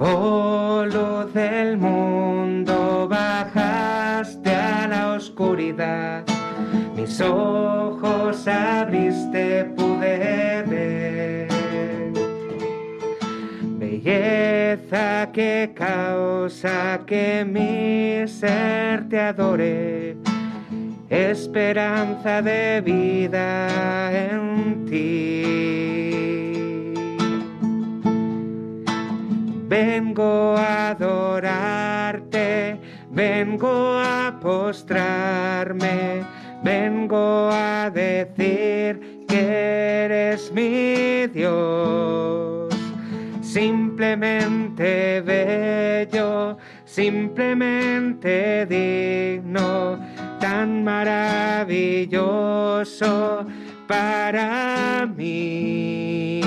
Oh 0.00 0.84
luz 0.84 1.34
del 1.34 1.76
mundo, 1.76 3.08
bajaste 3.08 4.54
a 4.54 4.86
la 4.86 5.14
oscuridad, 5.14 6.22
mis 6.94 7.20
ojos 7.20 8.46
abriste, 8.46 9.64
pude 9.76 10.62
ver. 10.68 11.48
Belleza 13.80 15.30
que 15.32 15.72
causa 15.74 17.00
que 17.04 17.44
mi 17.44 18.28
ser 18.28 19.08
te 19.08 19.18
adore, 19.18 20.16
esperanza 21.10 22.40
de 22.40 22.80
vida 22.82 24.12
en 24.12 24.86
ti. 24.86 25.97
Vengo 29.68 30.56
a 30.56 30.90
adorarte, 30.92 32.80
vengo 33.10 33.98
a 33.98 34.38
postrarme, 34.40 36.24
vengo 36.64 37.50
a 37.52 37.90
decir 37.90 39.26
que 39.28 40.04
eres 40.06 40.50
mi 40.52 41.26
Dios. 41.26 42.74
Simplemente 43.42 45.20
bello, 45.20 46.56
simplemente 46.86 48.64
digno, 48.64 49.98
tan 50.40 50.82
maravilloso 50.82 53.44
para 53.86 55.06
mí 55.14 56.40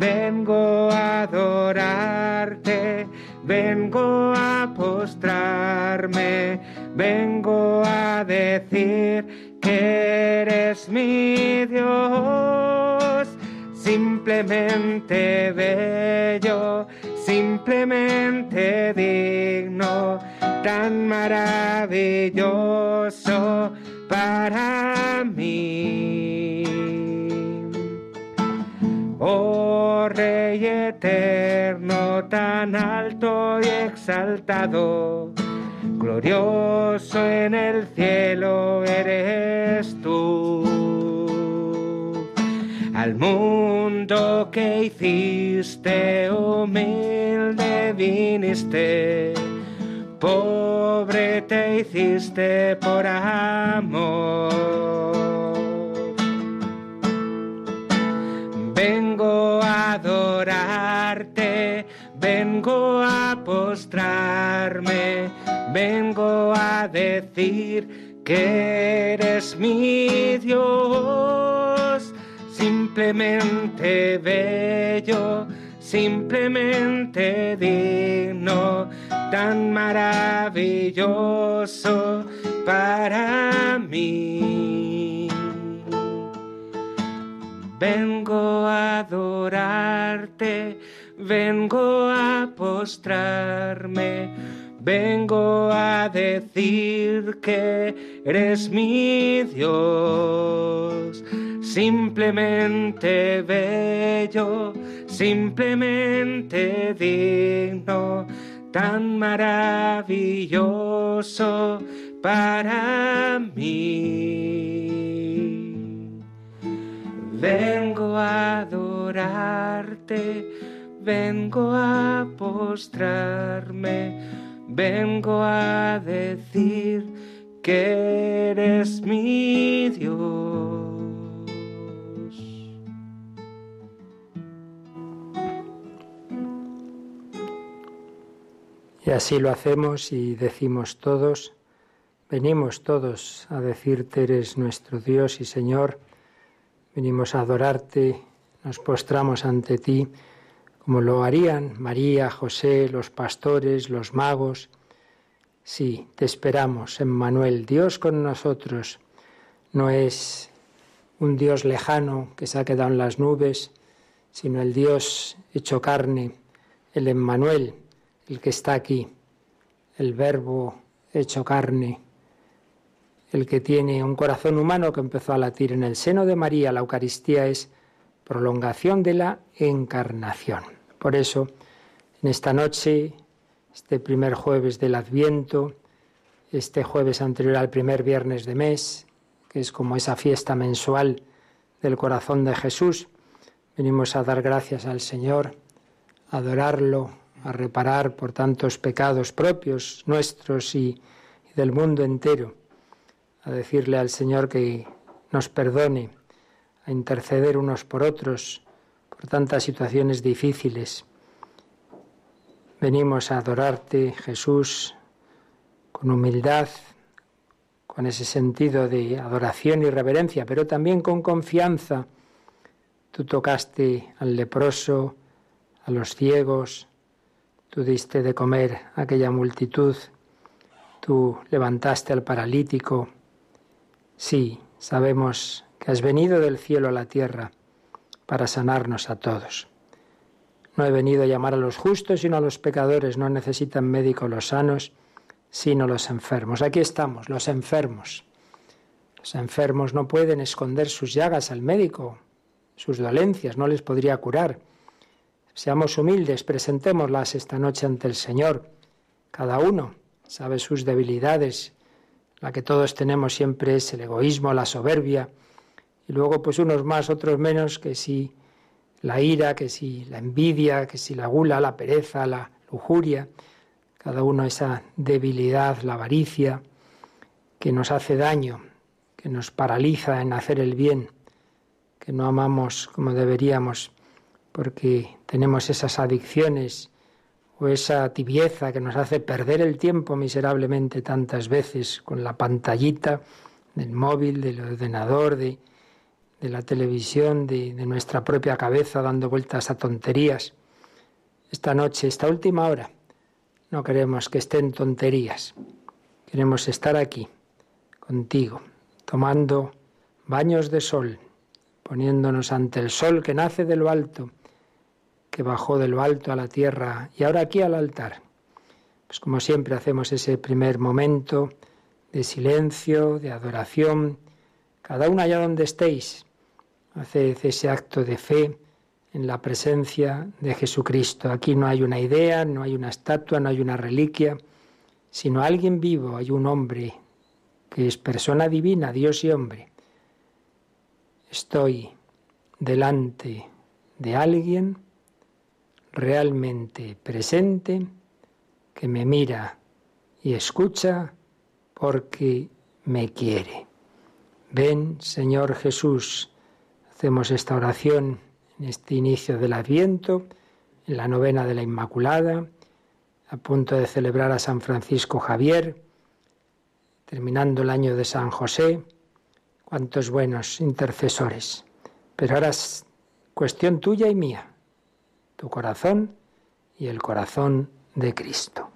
vengo 0.00 0.90
a 0.90 1.22
adorarte, 1.24 3.06
vengo 3.44 4.32
a 4.34 4.72
postrarme, 4.74 6.58
vengo 6.96 7.82
a 7.84 8.24
decir 8.24 9.58
que 9.60 10.40
eres 10.40 10.88
mi 10.88 11.66
Dios, 11.66 13.28
simplemente 13.74 15.52
bello, 15.52 16.86
simplemente 17.14 18.94
digno, 18.94 20.18
tan 20.64 21.06
maravilloso 21.08 22.40
para 24.08 25.24
mí. 25.24 25.79
Oh 29.22 30.08
Rey 30.08 30.64
eterno, 30.64 32.24
tan 32.30 32.74
alto 32.74 33.60
y 33.60 33.66
exaltado, 33.66 35.32
glorioso 35.98 37.26
en 37.28 37.52
el 37.54 37.86
cielo 37.88 38.82
eres 38.82 39.94
tú. 40.00 40.64
Al 42.94 43.14
mundo 43.14 44.48
que 44.50 44.84
hiciste 44.84 46.30
humilde 46.30 47.92
viniste, 47.94 49.34
pobre 50.18 51.42
te 51.42 51.80
hiciste 51.80 52.74
por 52.76 53.06
amor. 53.06 54.50
Vengo 65.72 66.52
a 66.54 66.86
decir 66.88 68.20
que 68.24 69.14
eres 69.14 69.56
mi 69.56 70.36
Dios, 70.38 72.12
simplemente 72.52 74.18
bello, 74.18 75.46
simplemente 75.78 77.56
digno, 77.56 78.90
tan 79.30 79.72
maravilloso 79.72 82.24
para 82.64 83.78
mí. 83.78 85.28
Vengo 87.80 88.66
a 88.66 89.00
adorarte, 89.00 90.78
vengo 91.16 92.10
a 92.10 92.50
postrarme, 92.54 94.28
vengo 94.80 95.70
a 95.72 96.08
decir 96.08 97.38
que 97.40 98.22
eres 98.24 98.68
mi 98.70 99.42
Dios. 99.44 101.22
Simplemente 101.62 103.42
bello, 103.42 104.72
simplemente 105.06 106.94
digno, 106.98 108.26
tan 108.72 109.18
maravilloso 109.18 110.60
para 112.22 113.38
mí. 113.54 114.90
Vengo 117.40 118.16
a 118.16 118.60
adorarte, 118.60 120.46
vengo 121.00 121.72
a 121.72 122.26
postrarme, 122.36 124.20
vengo 124.70 125.42
a 125.42 125.98
decir 125.98 127.04
que 127.62 128.50
eres 128.50 129.02
mi 129.02 129.90
Dios. 129.90 130.70
Y 139.04 139.10
así 139.10 139.38
lo 139.38 139.50
hacemos 139.50 140.12
y 140.12 140.36
decimos 140.36 140.98
todos, 140.98 141.52
venimos 142.30 142.82
todos 142.84 143.46
a 143.50 143.60
decirte 143.60 144.22
eres 144.22 144.56
nuestro 144.56 145.00
Dios 145.00 145.40
y 145.40 145.44
Señor 145.44 145.98
venimos 146.94 147.34
a 147.34 147.40
adorarte, 147.40 148.22
nos 148.62 148.78
postramos 148.78 149.44
ante 149.44 149.78
ti, 149.78 150.06
como 150.90 151.02
lo 151.02 151.22
harían 151.22 151.80
María, 151.80 152.32
José, 152.32 152.88
los 152.88 153.10
pastores, 153.10 153.90
los 153.90 154.12
magos. 154.12 154.70
Sí, 155.62 156.08
te 156.16 156.24
esperamos, 156.24 157.00
Emmanuel, 157.00 157.64
Dios 157.64 158.00
con 158.00 158.24
nosotros. 158.24 158.98
No 159.72 159.88
es 159.88 160.50
un 161.20 161.36
Dios 161.36 161.64
lejano 161.64 162.32
que 162.34 162.48
se 162.48 162.58
ha 162.58 162.64
quedado 162.64 162.90
en 162.90 162.98
las 162.98 163.20
nubes, 163.20 163.70
sino 164.32 164.60
el 164.60 164.72
Dios 164.72 165.36
hecho 165.54 165.80
carne, 165.80 166.32
el 166.92 167.06
Emmanuel, 167.06 167.72
el 168.28 168.40
que 168.40 168.50
está 168.50 168.72
aquí, 168.72 169.06
el 169.96 170.12
Verbo 170.12 170.74
hecho 171.14 171.44
carne 171.44 172.00
el 173.30 173.46
que 173.46 173.60
tiene 173.60 174.02
un 174.02 174.16
corazón 174.16 174.58
humano 174.58 174.92
que 174.92 174.98
empezó 174.98 175.34
a 175.34 175.38
latir 175.38 175.70
en 175.70 175.84
el 175.84 175.94
seno 175.94 176.26
de 176.26 176.34
María, 176.34 176.72
la 176.72 176.80
Eucaristía 176.80 177.46
es 177.46 177.70
prolongación 178.24 179.04
de 179.04 179.14
la 179.14 179.38
encarnación. 179.54 180.79
Por 181.00 181.16
eso, 181.16 181.48
en 182.22 182.28
esta 182.28 182.52
noche, 182.52 183.14
este 183.74 183.98
primer 183.98 184.34
jueves 184.34 184.78
del 184.78 184.94
Adviento, 184.94 185.74
este 186.52 186.84
jueves 186.84 187.22
anterior 187.22 187.56
al 187.56 187.70
primer 187.70 188.02
viernes 188.02 188.44
de 188.44 188.54
mes, 188.54 189.06
que 189.48 189.60
es 189.60 189.72
como 189.72 189.96
esa 189.96 190.14
fiesta 190.14 190.54
mensual 190.54 191.22
del 191.80 191.96
corazón 191.96 192.44
de 192.44 192.54
Jesús, 192.54 193.08
venimos 193.78 194.14
a 194.14 194.22
dar 194.24 194.42
gracias 194.42 194.84
al 194.84 195.00
Señor, 195.00 195.56
a 196.30 196.36
adorarlo, 196.36 197.10
a 197.44 197.52
reparar 197.52 198.14
por 198.14 198.32
tantos 198.32 198.76
pecados 198.76 199.32
propios 199.32 200.04
nuestros 200.06 200.74
y, 200.74 201.00
del 201.56 201.72
mundo 201.72 202.04
entero 202.04 202.54
a 203.42 203.50
decirle 203.50 203.96
al 203.96 204.10
Señor 204.10 204.50
que 204.50 204.86
nos 205.32 205.48
perdone, 205.48 206.10
a 206.84 206.90
interceder 206.90 207.56
unos 207.56 207.86
por 207.86 208.02
otros 208.02 208.62
por 209.20 209.28
tantas 209.28 209.64
situaciones 209.64 210.22
difíciles. 210.22 211.04
Venimos 212.80 213.30
a 213.30 213.36
adorarte, 213.36 214.12
Jesús, 214.12 214.94
con 215.92 216.10
humildad, 216.10 216.70
con 217.86 218.06
ese 218.06 218.24
sentido 218.24 218.88
de 218.88 219.18
adoración 219.18 219.82
y 219.82 219.90
reverencia, 219.90 220.46
pero 220.46 220.66
también 220.66 221.02
con 221.02 221.20
confianza. 221.20 222.06
Tú 223.10 223.26
tocaste 223.26 224.14
al 224.20 224.36
leproso, 224.36 225.16
a 225.84 225.90
los 225.90 226.14
ciegos, 226.14 226.88
tú 227.68 227.84
diste 227.84 228.22
de 228.22 228.32
comer 228.32 228.78
a 228.96 229.02
aquella 229.02 229.30
multitud, 229.30 229.96
tú 231.00 231.38
levantaste 231.50 232.14
al 232.14 232.22
paralítico. 232.22 233.08
Sí, 234.16 234.60
sabemos 234.78 235.66
que 235.78 235.90
has 235.90 236.00
venido 236.00 236.40
del 236.40 236.56
cielo 236.56 236.88
a 236.88 236.92
la 236.92 237.04
tierra 237.04 237.50
para 238.30 238.46
sanarnos 238.46 239.10
a 239.10 239.16
todos. 239.16 239.66
No 240.76 240.86
he 240.86 240.92
venido 240.92 241.24
a 241.24 241.26
llamar 241.26 241.54
a 241.54 241.56
los 241.56 241.76
justos, 241.76 242.20
sino 242.20 242.36
a 242.36 242.40
los 242.40 242.60
pecadores. 242.60 243.18
No 243.18 243.28
necesitan 243.28 243.84
médico 243.84 244.28
los 244.28 244.46
sanos, 244.46 244.92
sino 245.50 245.88
los 245.88 246.10
enfermos. 246.10 246.62
Aquí 246.62 246.78
estamos, 246.78 247.28
los 247.28 247.48
enfermos. 247.48 248.24
Los 249.18 249.34
enfermos 249.34 249.94
no 249.94 250.06
pueden 250.06 250.40
esconder 250.40 250.88
sus 250.88 251.12
llagas 251.12 251.50
al 251.50 251.60
médico, 251.60 252.18
sus 252.76 252.98
dolencias, 252.98 253.56
no 253.56 253.66
les 253.66 253.82
podría 253.82 254.16
curar. 254.18 254.60
Seamos 255.52 255.98
humildes, 255.98 256.44
presentémoslas 256.44 257.34
esta 257.34 257.58
noche 257.58 257.84
ante 257.84 258.06
el 258.06 258.14
Señor. 258.14 258.70
Cada 259.32 259.58
uno 259.58 259.96
sabe 260.28 260.60
sus 260.60 260.84
debilidades. 260.84 261.72
La 262.38 262.52
que 262.52 262.62
todos 262.62 262.94
tenemos 262.94 263.34
siempre 263.34 263.74
es 263.74 263.92
el 263.92 264.02
egoísmo, 264.02 264.54
la 264.54 264.66
soberbia. 264.66 265.30
Y 266.10 266.12
luego 266.12 266.42
pues 266.42 266.58
unos 266.58 266.84
más, 266.84 267.08
otros 267.08 267.38
menos, 267.38 267.78
que 267.78 267.94
si 267.94 268.32
la 269.02 269.20
ira, 269.20 269.54
que 269.54 269.68
si 269.68 270.06
la 270.06 270.18
envidia, 270.18 270.88
que 270.88 270.98
si 270.98 271.14
la 271.14 271.28
gula, 271.28 271.60
la 271.60 271.76
pereza, 271.76 272.26
la 272.26 272.50
lujuria. 272.72 273.28
Cada 273.96 274.24
uno 274.24 274.44
esa 274.44 274.82
debilidad, 274.96 275.80
la 275.82 275.94
avaricia, 275.94 276.62
que 277.60 277.70
nos 277.70 277.92
hace 277.92 278.16
daño, 278.16 278.60
que 279.14 279.28
nos 279.28 279.52
paraliza 279.52 280.20
en 280.20 280.32
hacer 280.32 280.58
el 280.58 280.74
bien, 280.74 281.10
que 282.00 282.12
no 282.12 282.26
amamos 282.26 282.88
como 282.88 283.12
deberíamos, 283.12 283.92
porque 284.50 285.16
tenemos 285.26 285.70
esas 285.70 286.00
adicciones 286.00 286.90
o 287.60 287.68
esa 287.68 288.12
tibieza 288.12 288.72
que 288.72 288.80
nos 288.80 288.96
hace 288.96 289.20
perder 289.20 289.60
el 289.60 289.78
tiempo 289.78 290.16
miserablemente 290.16 291.02
tantas 291.02 291.48
veces 291.48 292.02
con 292.02 292.24
la 292.24 292.36
pantallita 292.36 293.20
del 293.76 293.92
móvil, 293.92 294.40
del 294.40 294.60
ordenador, 294.60 295.36
de, 295.36 295.56
la 296.48 296.62
televisión, 296.62 297.46
de 297.46 297.72
nuestra 297.86 298.24
propia 298.24 298.56
cabeza 298.56 299.02
dando 299.02 299.28
vueltas 299.28 299.70
a 299.70 299.76
tonterías. 299.76 300.54
Esta 301.50 301.74
noche, 301.74 302.08
esta 302.08 302.28
última 302.28 302.68
hora, 302.68 302.90
no 303.70 303.82
queremos 303.82 304.28
que 304.28 304.38
estén 304.38 304.72
tonterías. 304.72 305.54
Queremos 306.26 306.68
estar 306.68 306.96
aquí, 306.96 307.28
contigo, 307.98 308.60
tomando 309.04 309.72
baños 310.26 310.70
de 310.70 310.80
sol, 310.80 311.18
poniéndonos 311.82 312.52
ante 312.52 312.80
el 312.80 312.90
sol 312.90 313.22
que 313.22 313.34
nace 313.34 313.64
de 313.64 313.76
lo 313.76 313.90
alto, 313.90 314.30
que 315.30 315.42
bajó 315.42 315.78
de 315.78 315.88
lo 315.88 316.02
alto 316.02 316.32
a 316.32 316.36
la 316.36 316.48
tierra 316.48 317.10
y 317.16 317.24
ahora 317.24 317.40
aquí 317.40 317.62
al 317.62 317.74
altar. 317.74 318.22
Pues 319.06 319.18
como 319.18 319.40
siempre 319.40 319.74
hacemos 319.74 320.12
ese 320.12 320.38
primer 320.38 320.78
momento 320.78 321.50
de 322.12 322.22
silencio, 322.24 323.18
de 323.18 323.32
adoración, 323.32 324.18
cada 324.82 325.08
uno 325.08 325.22
allá 325.22 325.40
donde 325.40 325.64
estéis, 325.64 326.26
haced 326.94 327.38
ese 327.44 327.68
acto 327.68 328.04
de 328.04 328.16
fe 328.16 328.58
en 329.12 329.26
la 329.26 329.40
presencia 329.40 330.28
de 330.40 330.54
Jesucristo. 330.54 331.30
Aquí 331.30 331.54
no 331.54 331.66
hay 331.66 331.82
una 331.82 331.98
idea, 331.98 332.44
no 332.44 332.62
hay 332.62 332.74
una 332.74 332.88
estatua, 332.88 333.40
no 333.40 333.48
hay 333.48 333.60
una 333.60 333.76
reliquia, 333.76 334.38
sino 335.10 335.42
alguien 335.42 335.80
vivo, 335.80 336.16
hay 336.16 336.30
un 336.30 336.46
hombre 336.46 336.94
que 337.68 337.86
es 337.86 337.96
persona 337.96 338.48
divina, 338.48 338.92
Dios 338.92 339.24
y 339.24 339.30
hombre. 339.30 339.68
Estoy 341.30 341.90
delante 342.58 343.46
de 343.98 344.16
alguien 344.16 344.76
realmente 345.92 346.96
presente 347.02 347.86
que 348.74 348.88
me 348.88 349.04
mira 349.04 349.58
y 350.22 350.34
escucha 350.34 351.12
porque 351.74 352.48
me 352.84 353.12
quiere. 353.12 353.66
Ven, 354.52 355.00
Señor 355.00 355.54
Jesús, 355.54 356.30
hacemos 357.00 357.30
esta 357.30 357.56
oración 357.56 358.18
en 358.58 358.68
este 358.68 358.94
inicio 358.94 359.38
del 359.38 359.54
Adviento, 359.54 360.26
en 360.86 360.98
la 360.98 361.08
novena 361.08 361.46
de 361.46 361.54
la 361.54 361.62
Inmaculada, 361.62 362.44
a 363.30 363.36
punto 363.38 363.74
de 363.74 363.86
celebrar 363.86 364.30
a 364.32 364.38
San 364.38 364.60
Francisco 364.60 365.18
Javier, 365.18 365.82
terminando 367.06 367.62
el 367.62 367.70
año 367.70 367.96
de 367.96 368.04
San 368.04 368.30
José, 368.30 368.82
cuántos 369.64 370.10
buenos 370.10 370.60
intercesores. 370.60 371.64
Pero 372.16 372.34
ahora 372.34 372.50
es 372.50 372.84
cuestión 373.32 373.80
tuya 373.80 374.06
y 374.08 374.14
mía, 374.14 374.50
tu 375.36 375.48
corazón 375.48 376.14
y 376.78 376.88
el 376.88 377.00
corazón 377.00 377.70
de 377.94 378.12
Cristo. 378.12 378.69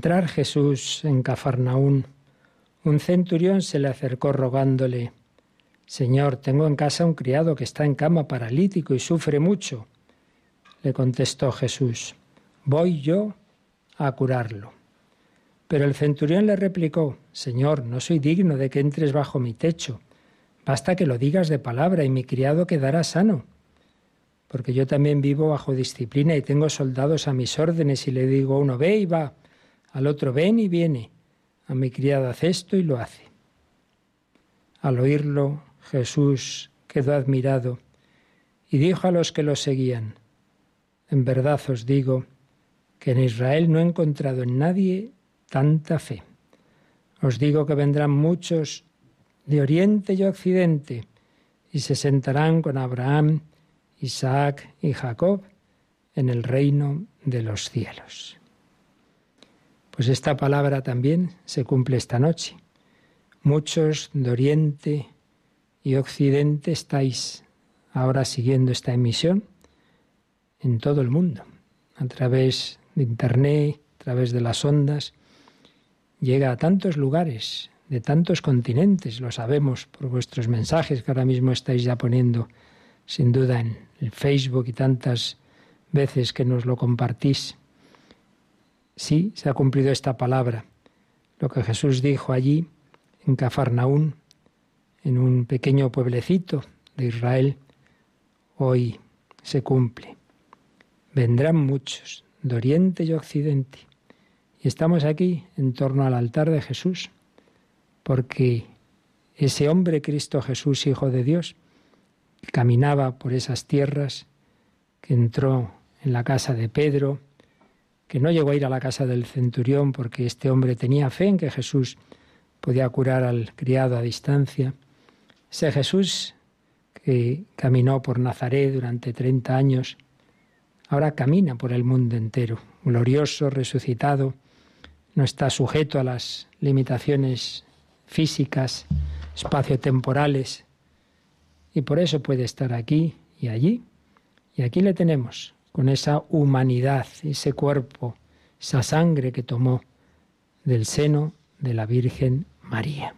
Entrar 0.00 0.28
Jesús 0.28 1.04
en 1.04 1.22
Cafarnaún, 1.22 2.06
un 2.84 3.00
centurión 3.00 3.60
se 3.60 3.78
le 3.78 3.88
acercó 3.88 4.32
rogándole, 4.32 5.12
Señor, 5.84 6.36
tengo 6.36 6.66
en 6.66 6.74
casa 6.74 7.04
un 7.04 7.12
criado 7.12 7.54
que 7.54 7.64
está 7.64 7.84
en 7.84 7.94
cama 7.94 8.26
paralítico 8.26 8.94
y 8.94 8.98
sufre 8.98 9.40
mucho. 9.40 9.88
Le 10.82 10.94
contestó 10.94 11.52
Jesús, 11.52 12.14
voy 12.64 13.02
yo 13.02 13.34
a 13.98 14.10
curarlo. 14.12 14.72
Pero 15.68 15.84
el 15.84 15.94
centurión 15.94 16.46
le 16.46 16.56
replicó, 16.56 17.18
Señor, 17.30 17.84
no 17.84 18.00
soy 18.00 18.20
digno 18.20 18.56
de 18.56 18.70
que 18.70 18.80
entres 18.80 19.12
bajo 19.12 19.38
mi 19.38 19.52
techo. 19.52 20.00
Basta 20.64 20.96
que 20.96 21.04
lo 21.04 21.18
digas 21.18 21.50
de 21.50 21.58
palabra 21.58 22.04
y 22.04 22.08
mi 22.08 22.24
criado 22.24 22.66
quedará 22.66 23.04
sano. 23.04 23.44
Porque 24.48 24.72
yo 24.72 24.86
también 24.86 25.20
vivo 25.20 25.50
bajo 25.50 25.74
disciplina 25.74 26.34
y 26.36 26.40
tengo 26.40 26.70
soldados 26.70 27.28
a 27.28 27.34
mis 27.34 27.58
órdenes 27.58 28.08
y 28.08 28.12
le 28.12 28.26
digo 28.26 28.54
a 28.54 28.60
uno, 28.60 28.78
ve 28.78 28.96
y 28.96 29.04
va, 29.04 29.34
al 29.92 30.06
otro 30.06 30.32
ven 30.32 30.58
y 30.58 30.68
viene. 30.68 31.10
A 31.66 31.74
mi 31.74 31.90
criado 31.90 32.28
hace 32.28 32.48
esto 32.48 32.76
y 32.76 32.82
lo 32.82 32.98
hace. 32.98 33.22
Al 34.80 34.98
oírlo, 34.98 35.62
Jesús 35.82 36.70
quedó 36.88 37.14
admirado 37.14 37.78
y 38.70 38.78
dijo 38.78 39.06
a 39.06 39.10
los 39.10 39.32
que 39.32 39.42
lo 39.42 39.56
seguían, 39.56 40.14
En 41.08 41.24
verdad 41.24 41.60
os 41.68 41.86
digo 41.86 42.24
que 42.98 43.12
en 43.12 43.20
Israel 43.20 43.70
no 43.70 43.78
he 43.78 43.82
encontrado 43.82 44.42
en 44.42 44.58
nadie 44.58 45.10
tanta 45.48 45.98
fe. 45.98 46.22
Os 47.22 47.38
digo 47.38 47.66
que 47.66 47.74
vendrán 47.74 48.10
muchos 48.10 48.84
de 49.46 49.60
oriente 49.60 50.14
y 50.14 50.22
occidente 50.22 51.04
y 51.72 51.80
se 51.80 51.94
sentarán 51.94 52.62
con 52.62 52.78
Abraham, 52.78 53.40
Isaac 54.00 54.74
y 54.80 54.92
Jacob 54.92 55.42
en 56.14 56.28
el 56.28 56.42
reino 56.42 57.04
de 57.24 57.42
los 57.42 57.70
cielos. 57.70 58.39
Pues 59.90 60.08
esta 60.08 60.36
palabra 60.36 60.82
también 60.82 61.34
se 61.44 61.64
cumple 61.64 61.96
esta 61.96 62.18
noche. 62.18 62.56
Muchos 63.42 64.10
de 64.12 64.30
Oriente 64.30 65.06
y 65.82 65.96
Occidente 65.96 66.72
estáis 66.72 67.44
ahora 67.92 68.24
siguiendo 68.24 68.72
esta 68.72 68.92
emisión 68.92 69.44
en 70.60 70.78
todo 70.78 71.00
el 71.00 71.10
mundo, 71.10 71.42
a 71.96 72.06
través 72.06 72.78
de 72.94 73.02
Internet, 73.02 73.80
a 74.00 74.04
través 74.04 74.32
de 74.32 74.40
las 74.40 74.64
ondas. 74.64 75.14
Llega 76.20 76.52
a 76.52 76.56
tantos 76.56 76.96
lugares, 76.96 77.70
de 77.88 78.00
tantos 78.00 78.40
continentes, 78.40 79.20
lo 79.20 79.32
sabemos 79.32 79.86
por 79.86 80.08
vuestros 80.08 80.46
mensajes 80.48 81.02
que 81.02 81.10
ahora 81.10 81.24
mismo 81.24 81.50
estáis 81.50 81.82
ya 81.82 81.96
poniendo, 81.96 82.48
sin 83.04 83.32
duda, 83.32 83.60
en 83.60 83.78
el 84.00 84.12
Facebook 84.12 84.66
y 84.68 84.72
tantas 84.72 85.38
veces 85.90 86.32
que 86.32 86.44
nos 86.44 86.66
lo 86.66 86.76
compartís. 86.76 87.56
Sí, 89.00 89.32
se 89.34 89.48
ha 89.48 89.54
cumplido 89.54 89.90
esta 89.90 90.18
palabra. 90.18 90.66
Lo 91.38 91.48
que 91.48 91.62
Jesús 91.62 92.02
dijo 92.02 92.34
allí, 92.34 92.66
en 93.26 93.34
Cafarnaún, 93.34 94.14
en 95.02 95.16
un 95.16 95.46
pequeño 95.46 95.90
pueblecito 95.90 96.62
de 96.98 97.06
Israel, 97.06 97.56
hoy 98.58 99.00
se 99.42 99.62
cumple. 99.62 100.18
Vendrán 101.14 101.56
muchos, 101.56 102.24
de 102.42 102.56
oriente 102.56 103.04
y 103.04 103.14
occidente. 103.14 103.78
Y 104.62 104.68
estamos 104.68 105.04
aquí 105.04 105.46
en 105.56 105.72
torno 105.72 106.04
al 106.04 106.12
altar 106.12 106.50
de 106.50 106.60
Jesús, 106.60 107.08
porque 108.02 108.66
ese 109.34 109.70
hombre 109.70 110.02
Cristo 110.02 110.42
Jesús, 110.42 110.86
Hijo 110.86 111.08
de 111.08 111.24
Dios, 111.24 111.56
caminaba 112.52 113.18
por 113.18 113.32
esas 113.32 113.64
tierras, 113.64 114.26
que 115.00 115.14
entró 115.14 115.72
en 116.04 116.12
la 116.12 116.22
casa 116.22 116.52
de 116.52 116.68
Pedro, 116.68 117.18
que 118.10 118.18
no 118.18 118.32
llegó 118.32 118.50
a 118.50 118.56
ir 118.56 118.66
a 118.66 118.68
la 118.68 118.80
casa 118.80 119.06
del 119.06 119.24
centurión 119.24 119.92
porque 119.92 120.26
este 120.26 120.50
hombre 120.50 120.74
tenía 120.74 121.10
fe 121.10 121.26
en 121.26 121.36
que 121.36 121.48
Jesús 121.48 121.96
podía 122.60 122.88
curar 122.88 123.22
al 123.22 123.54
criado 123.54 123.96
a 123.96 124.02
distancia. 124.02 124.74
Ese 125.48 125.70
Jesús 125.70 126.34
que 126.92 127.44
caminó 127.54 128.02
por 128.02 128.18
Nazaret 128.18 128.74
durante 128.74 129.12
30 129.12 129.56
años, 129.56 129.96
ahora 130.88 131.12
camina 131.12 131.54
por 131.54 131.72
el 131.72 131.84
mundo 131.84 132.16
entero, 132.16 132.58
glorioso, 132.82 133.48
resucitado, 133.48 134.34
no 135.14 135.22
está 135.22 135.48
sujeto 135.48 136.00
a 136.00 136.02
las 136.02 136.48
limitaciones 136.58 137.64
físicas, 138.06 138.86
espaciotemporales, 139.36 140.64
y 141.72 141.82
por 141.82 142.00
eso 142.00 142.20
puede 142.20 142.42
estar 142.42 142.72
aquí 142.72 143.14
y 143.38 143.46
allí. 143.46 143.84
Y 144.56 144.62
aquí 144.62 144.80
le 144.80 144.94
tenemos, 144.94 145.54
con 145.72 145.88
esa 145.88 146.24
humanidad, 146.28 147.06
ese 147.22 147.52
cuerpo, 147.52 148.16
esa 148.60 148.82
sangre 148.82 149.32
que 149.32 149.42
tomó 149.42 149.82
del 150.64 150.84
seno 150.86 151.32
de 151.58 151.74
la 151.74 151.86
Virgen 151.86 152.46
María. 152.62 153.14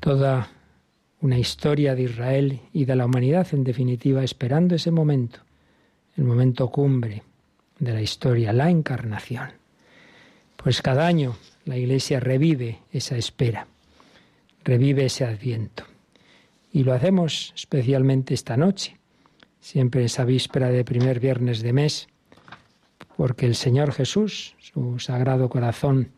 Toda 0.00 0.50
una 1.20 1.38
historia 1.38 1.94
de 1.94 2.02
Israel 2.02 2.60
y 2.72 2.84
de 2.84 2.96
la 2.96 3.06
humanidad, 3.06 3.46
en 3.52 3.64
definitiva, 3.64 4.24
esperando 4.24 4.74
ese 4.74 4.90
momento, 4.90 5.40
el 6.16 6.24
momento 6.24 6.68
cumbre 6.68 7.22
de 7.78 7.92
la 7.92 8.02
historia, 8.02 8.52
la 8.52 8.70
encarnación. 8.70 9.50
Pues 10.56 10.82
cada 10.82 11.06
año 11.06 11.36
la 11.64 11.76
Iglesia 11.76 12.20
revive 12.20 12.80
esa 12.92 13.16
espera, 13.16 13.66
revive 14.64 15.06
ese 15.06 15.24
adviento. 15.24 15.84
Y 16.72 16.84
lo 16.84 16.92
hacemos 16.92 17.52
especialmente 17.56 18.34
esta 18.34 18.56
noche, 18.56 18.96
siempre 19.62 20.04
esa 20.04 20.24
víspera 20.24 20.68
de 20.68 20.84
primer 20.84 21.20
viernes 21.20 21.62
de 21.62 21.72
mes, 21.72 22.08
porque 23.16 23.46
el 23.46 23.54
Señor 23.54 23.92
Jesús, 23.92 24.56
su 24.58 24.98
sagrado 24.98 25.48
corazón, 25.48 26.10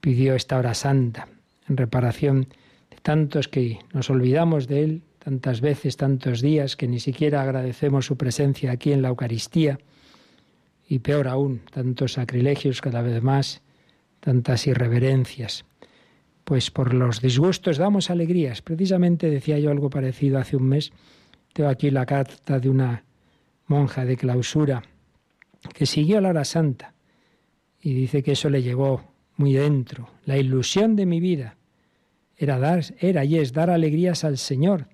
pidió 0.00 0.34
esta 0.34 0.58
hora 0.58 0.72
santa 0.74 1.28
en 1.68 1.76
reparación 1.76 2.48
de 2.90 2.96
tantos 3.02 3.46
que 3.46 3.78
nos 3.92 4.08
olvidamos 4.08 4.66
de 4.66 4.84
Él, 4.84 5.02
tantas 5.18 5.60
veces, 5.60 5.98
tantos 5.98 6.40
días, 6.40 6.74
que 6.74 6.88
ni 6.88 6.98
siquiera 6.98 7.42
agradecemos 7.42 8.06
su 8.06 8.16
presencia 8.16 8.72
aquí 8.72 8.92
en 8.92 9.02
la 9.02 9.08
Eucaristía, 9.08 9.78
y 10.88 11.00
peor 11.00 11.28
aún, 11.28 11.60
tantos 11.70 12.14
sacrilegios 12.14 12.80
cada 12.80 13.02
vez 13.02 13.22
más, 13.22 13.60
tantas 14.20 14.66
irreverencias. 14.66 15.66
Pues 16.44 16.70
por 16.70 16.94
los 16.94 17.20
disgustos 17.20 17.76
damos 17.76 18.10
alegrías. 18.10 18.62
Precisamente 18.62 19.30
decía 19.30 19.58
yo 19.58 19.70
algo 19.70 19.90
parecido 19.90 20.38
hace 20.38 20.56
un 20.56 20.64
mes, 20.64 20.92
tengo 21.52 21.68
aquí 21.68 21.90
la 21.90 22.06
carta 22.06 22.58
de 22.58 22.68
una 22.68 23.04
monja 23.66 24.04
de 24.04 24.16
clausura 24.16 24.82
que 25.74 25.86
siguió 25.86 26.20
la 26.20 26.30
hora 26.30 26.44
santa 26.44 26.94
y 27.80 27.94
dice 27.94 28.22
que 28.22 28.32
eso 28.32 28.48
le 28.48 28.62
llegó 28.62 29.12
muy 29.36 29.52
dentro. 29.52 30.08
La 30.24 30.36
ilusión 30.36 30.96
de 30.96 31.06
mi 31.06 31.20
vida 31.20 31.56
era 32.36 32.58
dar, 32.58 32.84
era 32.98 33.24
y 33.24 33.38
es 33.38 33.52
dar 33.52 33.70
alegrías 33.70 34.24
al 34.24 34.38
Señor. 34.38 34.88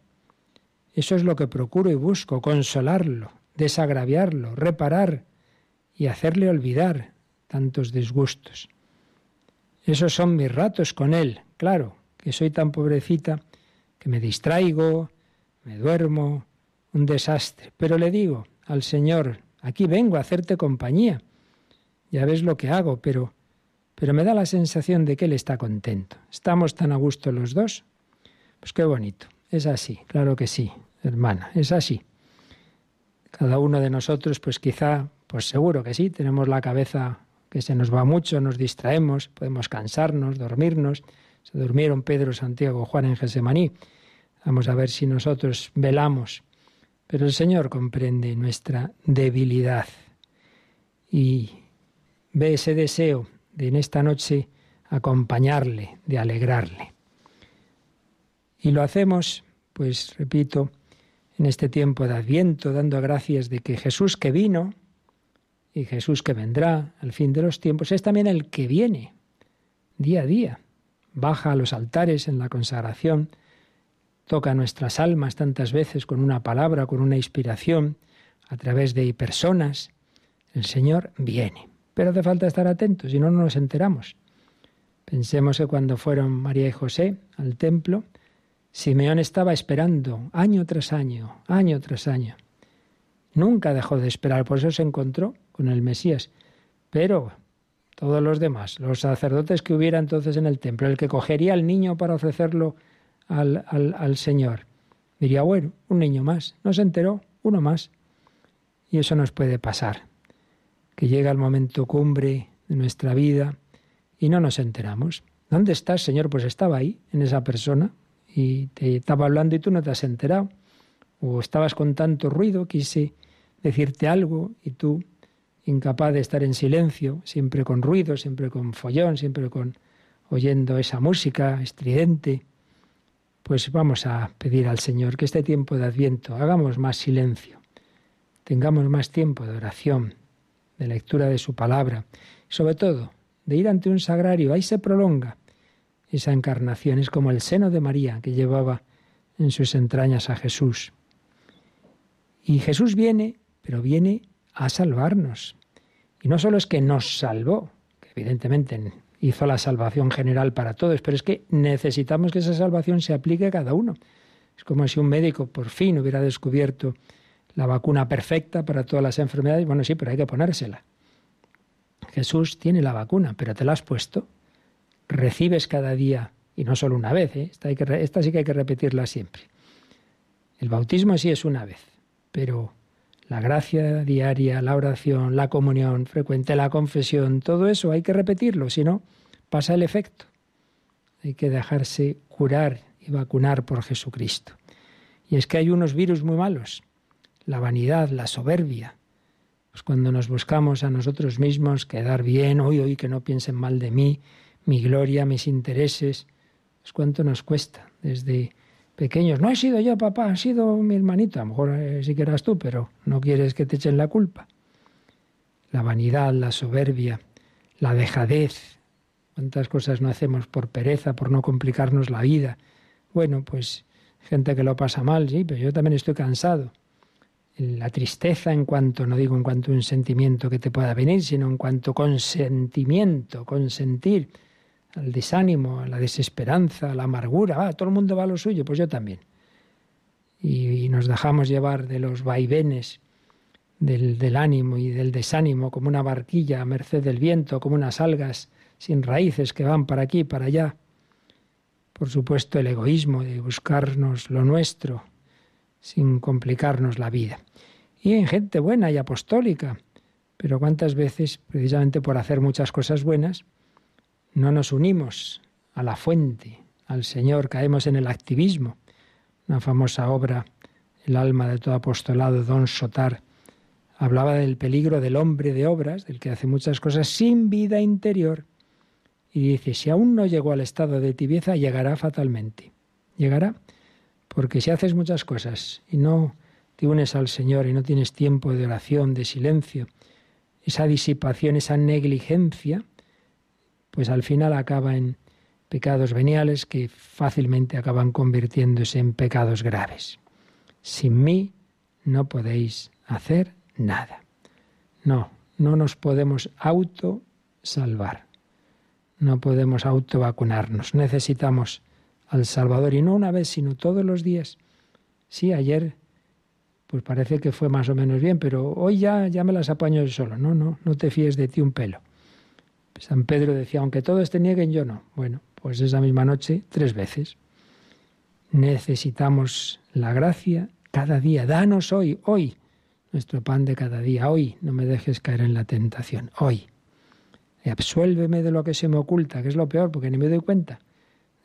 Eso 0.93 1.15
es 1.15 1.25
lo 1.25 1.37
que 1.37 1.49
procuro 1.49 1.91
y 1.91 1.95
busco, 1.95 2.41
consolarlo, 2.41 3.33
desagraviarlo, 3.57 4.55
reparar 4.55 5.25
y 5.95 6.07
hacerle 6.07 6.49
olvidar 6.49 7.13
tantos 7.47 7.93
disgustos. 7.93 8.69
Esos 9.85 10.15
son 10.15 10.37
mis 10.37 10.53
ratos 10.53 10.93
con 10.93 11.15
Él, 11.15 11.41
claro, 11.57 11.97
que 12.17 12.33
soy 12.33 12.51
tan 12.51 12.73
pobrecita 12.73 13.41
que 13.99 14.09
me 14.09 14.21
distraigo, 14.21 15.11
me 15.65 15.79
duermo, 15.79 16.45
un 16.93 17.07
desastre. 17.07 17.73
Pero 17.77 17.99
le 17.99 18.11
digo 18.11 18.47
al 18.67 18.83
Señor, 18.83 19.39
aquí 19.61 19.87
vengo 19.87 20.17
a 20.17 20.21
hacerte 20.21 20.57
compañía. 20.57 21.23
Ya 22.11 22.25
ves 22.25 22.43
lo 22.43 22.57
que 22.57 22.71
hago, 22.71 22.99
pero 22.99 23.33
pero 23.99 24.15
me 24.15 24.23
da 24.23 24.33
la 24.33 24.47
sensación 24.47 25.05
de 25.05 25.17
que 25.17 25.25
él 25.25 25.33
está 25.33 25.59
contento. 25.59 26.17
¿Estamos 26.31 26.77
tan 26.77 26.93
a 26.93 26.97
gusto 26.97 27.33
los 27.33 27.53
dos? 27.53 27.85
Pues 28.61 28.73
qué 28.73 28.85
bonito. 28.85 29.27
Es 29.51 29.67
así, 29.67 30.01
claro 30.07 30.37
que 30.37 30.47
sí, 30.47 30.71
hermana, 31.03 31.51
es 31.55 31.73
así. 31.73 32.03
Cada 33.33 33.59
uno 33.59 33.81
de 33.81 33.91
nosotros, 33.91 34.39
pues 34.39 34.61
quizá, 34.61 35.09
pues 35.27 35.49
seguro 35.49 35.83
que 35.83 35.95
sí, 35.95 36.11
tenemos 36.11 36.47
la 36.47 36.61
cabeza 36.61 37.21
que 37.49 37.61
se 37.61 37.75
nos 37.75 37.93
va 37.93 38.05
mucho, 38.05 38.41
nos 38.41 38.57
distraemos, 38.57 39.29
podemos 39.29 39.69
cansarnos, 39.69 40.39
dormirnos. 40.39 41.03
Se 41.43 41.59
durmieron 41.59 42.03
Pedro, 42.03 42.33
Santiago, 42.33 42.85
Juan 42.85 43.07
en 43.07 43.17
Gesemaní. 43.17 43.73
Vamos 44.45 44.69
a 44.69 44.75
ver 44.75 44.91
si 44.91 45.07
nosotros 45.07 45.73
velamos 45.75 46.45
pero 47.09 47.25
el 47.27 47.33
Señor 47.33 47.71
comprende 47.71 48.37
nuestra 48.37 48.93
debilidad 49.05 49.87
y 51.11 51.51
ve 52.33 52.55
ese 52.55 52.75
deseo 52.75 53.27
de 53.53 53.69
en 53.69 53.77
esta 53.77 54.03
noche 54.03 54.49
acompañarle, 54.85 55.99
de 56.07 56.19
alegrarle. 56.19 56.93
Y 58.59 58.73
lo 58.73 58.83
hacemos, 58.83 59.43
pues 59.73 60.15
repito, 60.19 60.71
en 61.39 61.47
este 61.47 61.71
tiempo 61.71 62.07
de 62.07 62.15
Adviento, 62.15 62.73
dando 62.73 63.01
gracias 63.01 63.49
de 63.49 63.61
que 63.61 63.79
Jesús 63.79 64.17
que 64.17 64.31
vino 64.31 64.75
y 65.73 65.87
Jesús 65.87 66.23
que 66.23 66.35
vendrá 66.35 66.95
al 67.01 67.13
fin 67.13 67.33
de 67.33 67.43
los 67.43 67.59
tiempos 67.59 67.91
es 67.91 68.03
también 68.03 68.27
el 68.27 68.51
que 68.51 68.69
viene 68.69 69.15
día 69.97 70.23
a 70.23 70.27
día. 70.27 70.61
Baja 71.15 71.53
a 71.53 71.57
los 71.57 71.73
altares 71.73 72.29
en 72.29 72.39
la 72.39 72.51
consagración, 72.51 73.31
toca 74.29 74.55
nuestras 74.55 75.01
almas 75.01 75.35
tantas 75.35 75.73
veces 75.73 76.07
con 76.07 76.21
una 76.21 76.45
palabra, 76.45 76.87
con 76.87 77.01
una 77.01 77.17
inspiración, 77.17 77.97
a 78.49 78.57
través 78.57 78.95
de 78.95 79.13
personas. 79.15 79.91
El 80.55 80.65
Señor 80.65 81.11
viene, 81.19 81.69
pero 81.95 82.11
hace 82.11 82.23
falta 82.23 82.47
estar 82.47 82.69
atentos, 82.69 83.11
si 83.11 83.19
no, 83.19 83.31
no 83.31 83.43
nos 83.43 83.57
enteramos. 83.57 84.17
Pensemos 85.05 85.59
que 85.59 85.67
cuando 85.67 85.97
fueron 85.97 86.31
María 86.31 86.69
y 86.69 86.73
José 86.73 87.17
al 87.37 87.57
templo, 87.57 88.05
Simeón 88.71 89.19
estaba 89.19 89.53
esperando 89.53 90.31
año 90.33 90.65
tras 90.67 90.93
año, 90.93 91.43
año 91.47 91.81
tras 91.81 92.07
año. 92.07 92.37
Nunca 93.35 93.73
dejó 93.73 93.97
de 93.97 94.09
esperar, 94.09 94.45
por 94.45 94.59
eso 94.59 94.71
se 94.71 94.83
encontró 94.83 95.35
con 95.53 95.69
el 95.69 95.83
Mesías. 95.83 96.31
Pero 96.91 97.33
todos 97.95 98.23
los 98.23 98.39
demás, 98.39 98.79
los 98.79 99.01
sacerdotes 99.01 99.63
que 99.63 99.75
hubiera 99.75 99.99
entonces 99.99 100.37
en 100.37 100.47
el 100.47 100.59
templo, 100.59 100.87
el 100.87 100.97
que 100.97 101.09
cogería 101.09 101.55
al 101.55 101.67
niño 101.67 101.97
para 101.97 102.15
ofrecerlo 102.15 102.77
al, 103.29 103.65
al, 103.97 104.17
Señor, 104.17 104.67
diría, 105.21 105.43
bueno, 105.43 105.73
un 105.89 105.99
niño 105.99 106.25
más, 106.25 106.57
no 106.65 106.73
se 106.73 106.83
enteró, 106.83 107.21
uno 107.43 107.61
más. 107.61 107.91
Y 108.91 108.99
eso 108.99 109.15
nos 109.15 109.33
puede 109.33 109.59
pasar, 109.59 110.07
que 110.97 111.09
llega 111.09 111.31
el 111.31 111.39
momento 111.39 111.87
cumbre 111.87 112.49
de 112.69 112.77
nuestra 112.77 113.15
vida 113.15 113.57
y 114.19 114.31
no 114.31 114.41
nos 114.41 114.59
enteramos. 114.59 115.23
¿Dónde 115.51 115.73
estás, 115.73 116.03
Señor? 116.03 116.31
Pues 116.31 116.45
estaba 116.45 116.79
ahí, 116.79 116.99
en 117.13 117.23
esa 117.23 117.45
persona, 117.45 117.93
y 118.27 118.69
te 118.69 118.97
estaba 118.97 119.27
hablando 119.27 119.57
y 119.57 119.59
tú 119.59 119.71
no 119.71 119.83
te 119.83 119.91
has 119.91 120.05
enterado. 120.05 120.49
O 121.21 121.41
estabas 121.41 121.75
con 121.75 121.95
tanto 121.95 122.31
ruido, 122.31 122.67
quise 122.67 123.15
decirte 123.63 124.09
algo 124.09 124.53
y 124.63 124.73
tú, 124.73 125.03
incapaz 125.65 126.13
de 126.15 126.21
estar 126.21 126.43
en 126.43 126.55
silencio, 126.55 127.21
siempre 127.25 127.65
con 127.65 127.83
ruido, 127.83 128.17
siempre 128.17 128.51
con 128.51 128.73
follón, 128.73 129.17
siempre 129.17 129.51
con 129.51 129.77
oyendo 130.31 130.79
esa 130.79 131.01
música 131.01 131.61
estridente. 131.63 132.45
Pues 133.43 133.73
vamos 133.73 134.07
a 134.07 134.31
pedir 134.39 134.69
al 134.69 134.79
Señor 134.79 135.17
que 135.17 135.25
este 135.25 135.43
tiempo 135.43 135.77
de 135.77 135.87
Adviento 135.87 136.35
hagamos 136.35 136.79
más 136.79 136.97
silencio, 136.97 137.61
tengamos 138.45 138.85
más 138.89 139.11
tiempo 139.11 139.47
de 139.47 139.57
oración, 139.57 140.15
de 140.79 140.87
lectura 140.87 141.27
de 141.27 141.39
su 141.39 141.55
palabra, 141.55 142.05
sobre 142.49 142.75
todo 142.75 143.13
de 143.49 143.57
ir 143.57 143.67
ante 143.67 143.89
un 143.89 143.99
sagrario, 143.99 144.53
ahí 144.53 144.61
se 144.61 144.79
prolonga 144.79 145.39
esa 146.11 146.33
encarnación, 146.33 146.99
es 146.99 147.09
como 147.09 147.31
el 147.31 147.41
seno 147.41 147.71
de 147.71 147.81
María 147.81 148.21
que 148.23 148.33
llevaba 148.33 148.83
en 149.39 149.51
sus 149.51 149.75
entrañas 149.75 150.29
a 150.29 150.37
Jesús. 150.37 150.93
Y 152.45 152.59
Jesús 152.59 152.95
viene, 152.95 153.37
pero 153.63 153.81
viene 153.81 154.23
a 154.53 154.69
salvarnos. 154.69 155.57
Y 156.23 156.29
no 156.29 156.39
solo 156.39 156.59
es 156.59 156.67
que 156.67 156.83
nos 156.83 157.19
salvó, 157.19 157.71
que 158.01 158.11
evidentemente 158.17 158.93
hizo 159.21 159.47
la 159.47 159.59
salvación 159.59 160.11
general 160.11 160.53
para 160.53 160.75
todos, 160.75 161.01
pero 161.03 161.15
es 161.15 161.23
que 161.23 161.45
necesitamos 161.51 162.33
que 162.33 162.39
esa 162.39 162.55
salvación 162.55 163.01
se 163.01 163.15
aplique 163.15 163.47
a 163.47 163.51
cada 163.51 163.75
uno. 163.75 163.95
Es 164.57 164.65
como 164.65 164.87
si 164.89 165.01
un 165.01 165.07
médico 165.07 165.47
por 165.47 165.69
fin 165.69 165.99
hubiera 165.99 166.21
descubierto 166.21 166.95
la 167.55 167.67
vacuna 167.67 168.09
perfecta 168.09 168.65
para 168.65 168.85
todas 168.85 169.03
las 169.03 169.19
enfermedades. 169.19 169.67
Bueno, 169.67 169.85
sí, 169.85 169.95
pero 169.95 170.11
hay 170.11 170.17
que 170.17 170.27
ponérsela. 170.27 170.85
Jesús 172.13 172.59
tiene 172.59 172.83
la 172.83 172.93
vacuna, 172.93 173.35
pero 173.37 173.55
te 173.55 173.65
la 173.65 173.73
has 173.73 173.83
puesto. 173.83 174.29
Recibes 175.09 175.69
cada 175.69 175.95
día, 175.95 176.33
y 176.55 176.65
no 176.65 176.77
solo 176.77 176.97
una 176.97 177.13
vez, 177.13 177.35
¿eh? 177.37 177.49
esta, 177.51 177.71
esta 177.71 178.23
sí 178.23 178.33
que 178.33 178.39
hay 178.39 178.45
que 178.45 178.53
repetirla 178.53 179.07
siempre. 179.07 179.43
El 180.59 180.69
bautismo 180.69 181.17
sí 181.19 181.31
es 181.31 181.45
una 181.45 181.65
vez, 181.65 181.81
pero 182.33 182.73
la 183.29 183.41
gracia 183.41 184.05
diaria, 184.05 184.63
la 184.63 184.75
oración, 184.75 185.37
la 185.37 185.49
comunión 185.49 186.07
frecuente, 186.07 186.57
la 186.57 186.71
confesión, 186.71 187.41
todo 187.41 187.69
eso 187.69 187.93
hay 187.93 188.03
que 188.03 188.15
repetirlo, 188.15 188.71
si 188.71 188.85
no, 188.85 189.03
pasa 189.51 189.75
el 189.75 189.83
efecto. 189.83 190.25
Hay 191.23 191.35
que 191.35 191.51
dejarse 191.51 192.17
curar 192.29 192.81
y 193.01 193.11
vacunar 193.11 193.65
por 193.65 193.83
Jesucristo. 193.83 194.55
Y 195.29 195.37
es 195.37 195.47
que 195.47 195.59
hay 195.59 195.69
unos 195.69 195.93
virus 195.95 196.23
muy 196.23 196.37
malos, 196.37 196.83
la 197.45 197.61
vanidad, 197.61 198.09
la 198.09 198.27
soberbia, 198.27 198.97
pues 199.71 199.83
cuando 199.83 200.11
nos 200.11 200.29
buscamos 200.29 200.83
a 200.83 200.91
nosotros 200.91 201.39
mismos, 201.39 201.85
quedar 201.85 202.23
bien, 202.23 202.61
hoy, 202.61 202.79
hoy, 202.79 202.97
que 202.97 203.09
no 203.09 203.23
piensen 203.23 203.55
mal 203.55 203.79
de 203.79 203.91
mí, 203.91 204.21
mi 204.65 204.81
gloria, 204.81 205.27
mis 205.27 205.47
intereses, 205.47 206.27
pues 206.81 206.93
cuánto 206.93 207.25
nos 207.25 207.43
cuesta 207.43 207.91
desde 208.03 208.55
pequeños. 208.99 209.41
No 209.41 209.49
he 209.49 209.55
sido 209.55 209.79
yo, 209.79 209.97
papá, 209.97 210.27
ha 210.27 210.37
sido 210.37 210.77
mi 210.77 210.97
hermanito. 210.97 211.39
A 211.39 211.45
lo 211.45 211.51
mejor 211.51 211.71
eh, 211.71 212.03
sí 212.03 212.17
que 212.17 212.23
eras 212.23 212.43
tú, 212.43 212.59
pero 212.59 212.91
no 213.05 213.21
quieres 213.21 213.55
que 213.55 213.65
te 213.65 213.77
echen 213.77 213.97
la 213.97 214.09
culpa. 214.09 214.49
La 215.71 215.83
vanidad, 215.83 216.35
la 216.35 216.51
soberbia, 216.51 217.21
la 217.79 217.95
dejadez. 217.95 218.79
¿Cuántas 219.35 219.69
cosas 219.69 220.01
no 220.01 220.09
hacemos 220.09 220.49
por 220.49 220.69
pereza, 220.69 221.15
por 221.15 221.31
no 221.31 221.43
complicarnos 221.43 222.11
la 222.11 222.23
vida? 222.23 222.59
Bueno, 223.15 223.45
pues 223.45 223.85
gente 224.21 224.57
que 224.57 224.65
lo 224.65 224.75
pasa 224.75 225.05
mal, 225.05 225.29
sí, 225.29 225.45
pero 225.45 225.61
yo 225.61 225.73
también 225.73 225.95
estoy 225.95 226.15
cansado 226.15 226.73
la 227.59 227.91
tristeza 227.91 228.53
en 228.53 228.65
cuanto, 228.65 229.07
no 229.07 229.17
digo 229.17 229.37
en 229.37 229.43
cuanto 229.43 229.73
a 229.73 229.75
un 229.75 229.83
sentimiento 229.83 230.49
que 230.49 230.59
te 230.59 230.71
pueda 230.71 230.95
venir, 230.95 231.23
sino 231.23 231.49
en 231.49 231.57
cuanto 231.57 231.93
consentimiento, 231.93 233.45
consentir, 233.45 234.29
al 234.95 235.13
desánimo, 235.13 235.81
a 235.81 235.89
la 235.89 235.99
desesperanza, 235.99 236.93
a 236.93 236.95
la 236.95 237.05
amargura, 237.05 237.69
ah, 237.69 237.73
todo 237.73 237.89
el 237.89 237.95
mundo 237.95 238.17
va 238.17 238.25
a 238.25 238.27
lo 238.27 238.37
suyo, 238.37 238.65
pues 238.65 238.79
yo 238.79 238.89
también. 238.89 239.21
Y, 240.41 240.89
nos 240.89 241.07
dejamos 241.07 241.49
llevar 241.49 241.87
de 241.87 241.99
los 241.99 242.23
vaivenes 242.23 243.01
del, 243.81 244.37
ánimo 244.37 244.79
y 244.79 244.89
del 244.91 245.13
desánimo 245.13 245.71
como 245.71 245.89
una 245.89 246.03
barquilla 246.03 246.63
a 246.63 246.65
merced 246.65 247.03
del 247.03 247.19
viento, 247.19 247.61
como 247.61 247.75
unas 247.75 248.01
algas 248.01 248.49
sin 248.79 249.03
raíces 249.03 249.53
que 249.53 249.65
van 249.65 249.87
para 249.87 250.03
aquí, 250.03 250.25
para 250.25 250.47
allá. 250.47 250.77
Por 251.93 252.09
supuesto, 252.09 252.59
el 252.59 252.69
egoísmo 252.69 253.23
de 253.25 253.41
buscarnos 253.41 254.31
lo 254.31 254.45
nuestro, 254.45 255.03
sin 255.81 256.21
complicarnos 256.21 256.99
la 256.99 257.11
vida. 257.11 257.41
Y 258.01 258.15
en 258.15 258.27
gente 258.27 258.61
buena 258.61 258.91
y 258.91 258.97
apostólica. 258.97 259.79
Pero 260.37 260.61
cuántas 260.61 260.95
veces, 260.95 261.39
precisamente 261.39 262.01
por 262.01 262.17
hacer 262.17 262.41
muchas 262.41 262.71
cosas 262.71 263.03
buenas, 263.03 263.45
no 264.39 264.53
nos 264.53 264.73
unimos 264.73 265.43
a 265.75 265.83
la 265.83 265.97
fuente, 265.97 266.63
al 266.87 267.05
Señor, 267.05 267.49
caemos 267.49 267.87
en 267.87 267.97
el 267.97 268.07
activismo. 268.07 268.77
Una 269.47 269.61
famosa 269.61 270.11
obra, 270.11 270.47
El 271.05 271.17
alma 271.17 271.49
de 271.49 271.59
todo 271.59 271.75
apostolado, 271.75 272.45
Don 272.45 272.67
Sotar, 272.67 273.23
hablaba 273.97 274.35
del 274.35 274.57
peligro 274.57 275.01
del 275.01 275.17
hombre 275.17 275.53
de 275.53 275.67
obras, 275.67 276.07
del 276.07 276.21
que 276.21 276.31
hace 276.31 276.47
muchas 276.47 276.81
cosas 276.81 277.09
sin 277.09 277.49
vida 277.49 277.81
interior. 277.81 278.45
Y 279.33 279.49
dice, 279.49 279.75
si 279.75 279.91
aún 279.91 280.15
no 280.15 280.27
llegó 280.27 280.53
al 280.53 280.61
estado 280.61 281.01
de 281.01 281.15
tibieza, 281.15 281.57
llegará 281.57 281.97
fatalmente. 281.97 282.73
Llegará 283.17 283.55
porque 284.29 284.61
si 284.61 284.71
haces 284.71 284.95
muchas 284.95 285.25
cosas 285.25 285.83
y 285.89 285.97
no 285.97 286.37
te 286.77 286.87
unes 286.87 287.17
al 287.17 287.29
Señor 287.29 287.67
y 287.67 287.73
no 287.73 287.83
tienes 287.83 288.13
tiempo 288.13 288.53
de 288.53 288.67
oración, 288.67 289.15
de 289.15 289.25
silencio, 289.25 289.89
esa 290.63 290.87
disipación, 290.87 291.57
esa 291.57 291.77
negligencia, 291.77 292.85
pues 293.91 294.09
al 294.09 294.23
final 294.23 294.53
acaba 294.53 294.97
en 294.97 295.17
pecados 295.69 296.13
veniales 296.13 296.67
que 296.67 296.89
fácilmente 296.89 297.77
acaban 297.77 298.13
convirtiéndose 298.13 298.99
en 298.99 299.13
pecados 299.13 299.63
graves. 299.63 300.19
Sin 300.83 301.23
mí 301.23 301.53
no 302.05 302.29
podéis 302.29 302.91
hacer 303.07 303.55
nada. 303.77 304.23
No, 305.05 305.31
no 305.59 305.77
nos 305.77 305.97
podemos 305.97 306.51
auto 306.57 307.23
salvar. 307.63 308.27
No 309.19 309.41
podemos 309.41 309.85
auto 309.85 310.21
vacunarnos. 310.21 310.95
Necesitamos 310.95 311.83
al 312.29 312.47
Salvador, 312.47 312.95
y 312.95 313.03
no 313.03 313.15
una 313.15 313.31
vez, 313.31 313.49
sino 313.49 313.75
todos 313.75 314.05
los 314.05 314.23
días. 314.23 314.59
Sí, 315.29 315.53
ayer, 315.53 315.95
pues 316.87 317.03
parece 317.03 317.41
que 317.41 317.53
fue 317.53 317.69
más 317.69 317.89
o 317.89 317.95
menos 317.95 318.21
bien, 318.21 318.39
pero 318.39 318.73
hoy 318.73 318.99
ya, 318.99 319.29
ya 319.29 319.45
me 319.45 319.53
las 319.53 319.71
apaño 319.71 320.03
yo 320.03 320.11
solo. 320.11 320.39
No, 320.39 320.55
no, 320.55 320.79
no 320.85 320.95
te 320.95 321.11
fíes 321.11 321.37
de 321.37 321.49
ti 321.49 321.61
un 321.61 321.73
pelo. 321.73 322.01
San 322.99 323.25
Pedro 323.25 323.55
decía, 323.55 323.81
aunque 323.81 324.03
todos 324.03 324.31
te 324.31 324.41
nieguen, 324.41 324.73
yo 324.73 324.85
no. 324.85 325.03
Bueno, 325.15 325.41
pues 325.55 325.81
esa 325.81 326.01
misma 326.01 326.25
noche, 326.25 326.63
tres 326.69 326.95
veces. 326.95 327.37
Necesitamos 328.51 329.81
la 329.93 330.13
gracia 330.13 330.69
cada 330.91 331.21
día. 331.21 331.47
Danos 331.47 331.93
hoy, 331.93 332.19
hoy, 332.25 332.57
nuestro 333.13 333.43
pan 333.43 333.65
de 333.65 333.77
cada 333.77 334.01
día. 334.01 334.31
Hoy, 334.31 334.57
no 334.61 334.73
me 334.73 334.87
dejes 334.87 335.21
caer 335.21 335.43
en 335.43 335.55
la 335.55 335.65
tentación. 335.65 336.31
Hoy. 336.39 336.67
Y 337.65 337.71
absuélveme 337.71 338.43
de 338.43 338.51
lo 338.51 338.65
que 338.65 338.75
se 338.75 338.89
me 338.89 338.97
oculta, 338.97 339.43
que 339.43 339.49
es 339.49 339.57
lo 339.57 339.69
peor, 339.69 339.91
porque 339.91 340.11
ni 340.11 340.19
me 340.19 340.29
doy 340.29 340.41
cuenta 340.41 340.81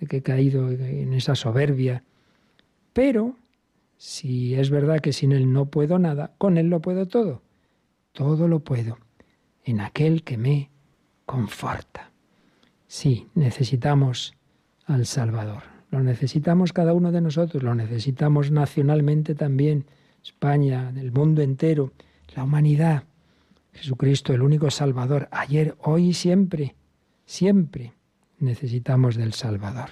que 0.08 0.18
he 0.18 0.22
caído 0.22 0.70
en 0.72 1.14
esa 1.14 1.36
soberbia. 1.36 2.04
Pero, 2.94 3.38
si 3.98 4.56
es 4.56 4.70
verdad 4.70 5.00
que 5.00 5.14
sin 5.14 5.32
Él 5.32 5.52
no 5.52 5.66
puedo 5.66 6.00
nada, 6.00 6.34
con 6.38 6.58
Él 6.58 6.68
lo 6.68 6.82
puedo 6.82 7.08
todo. 7.08 7.42
Todo 8.12 8.48
lo 8.48 8.60
puedo 8.60 8.98
en 9.66 9.80
aquel 9.80 10.24
que 10.24 10.38
me 10.38 10.70
conforta. 11.26 12.12
Sí, 12.88 13.28
necesitamos 13.36 14.36
al 14.86 15.06
Salvador. 15.06 15.64
Lo 15.90 16.02
necesitamos 16.02 16.74
cada 16.74 16.94
uno 16.94 17.12
de 17.12 17.22
nosotros, 17.22 17.64
lo 17.64 17.76
necesitamos 17.76 18.52
nacionalmente 18.52 19.36
también, 19.36 19.86
España, 20.24 20.92
el 20.96 21.12
mundo 21.12 21.42
entero, 21.42 21.94
la 22.36 22.44
humanidad. 22.44 23.04
Jesucristo, 23.74 24.34
el 24.34 24.42
único 24.42 24.70
Salvador, 24.70 25.28
ayer, 25.32 25.76
hoy 25.80 26.10
y 26.10 26.14
siempre, 26.14 26.76
siempre 27.26 27.94
necesitamos 28.40 29.16
del 29.16 29.34
Salvador. 29.34 29.92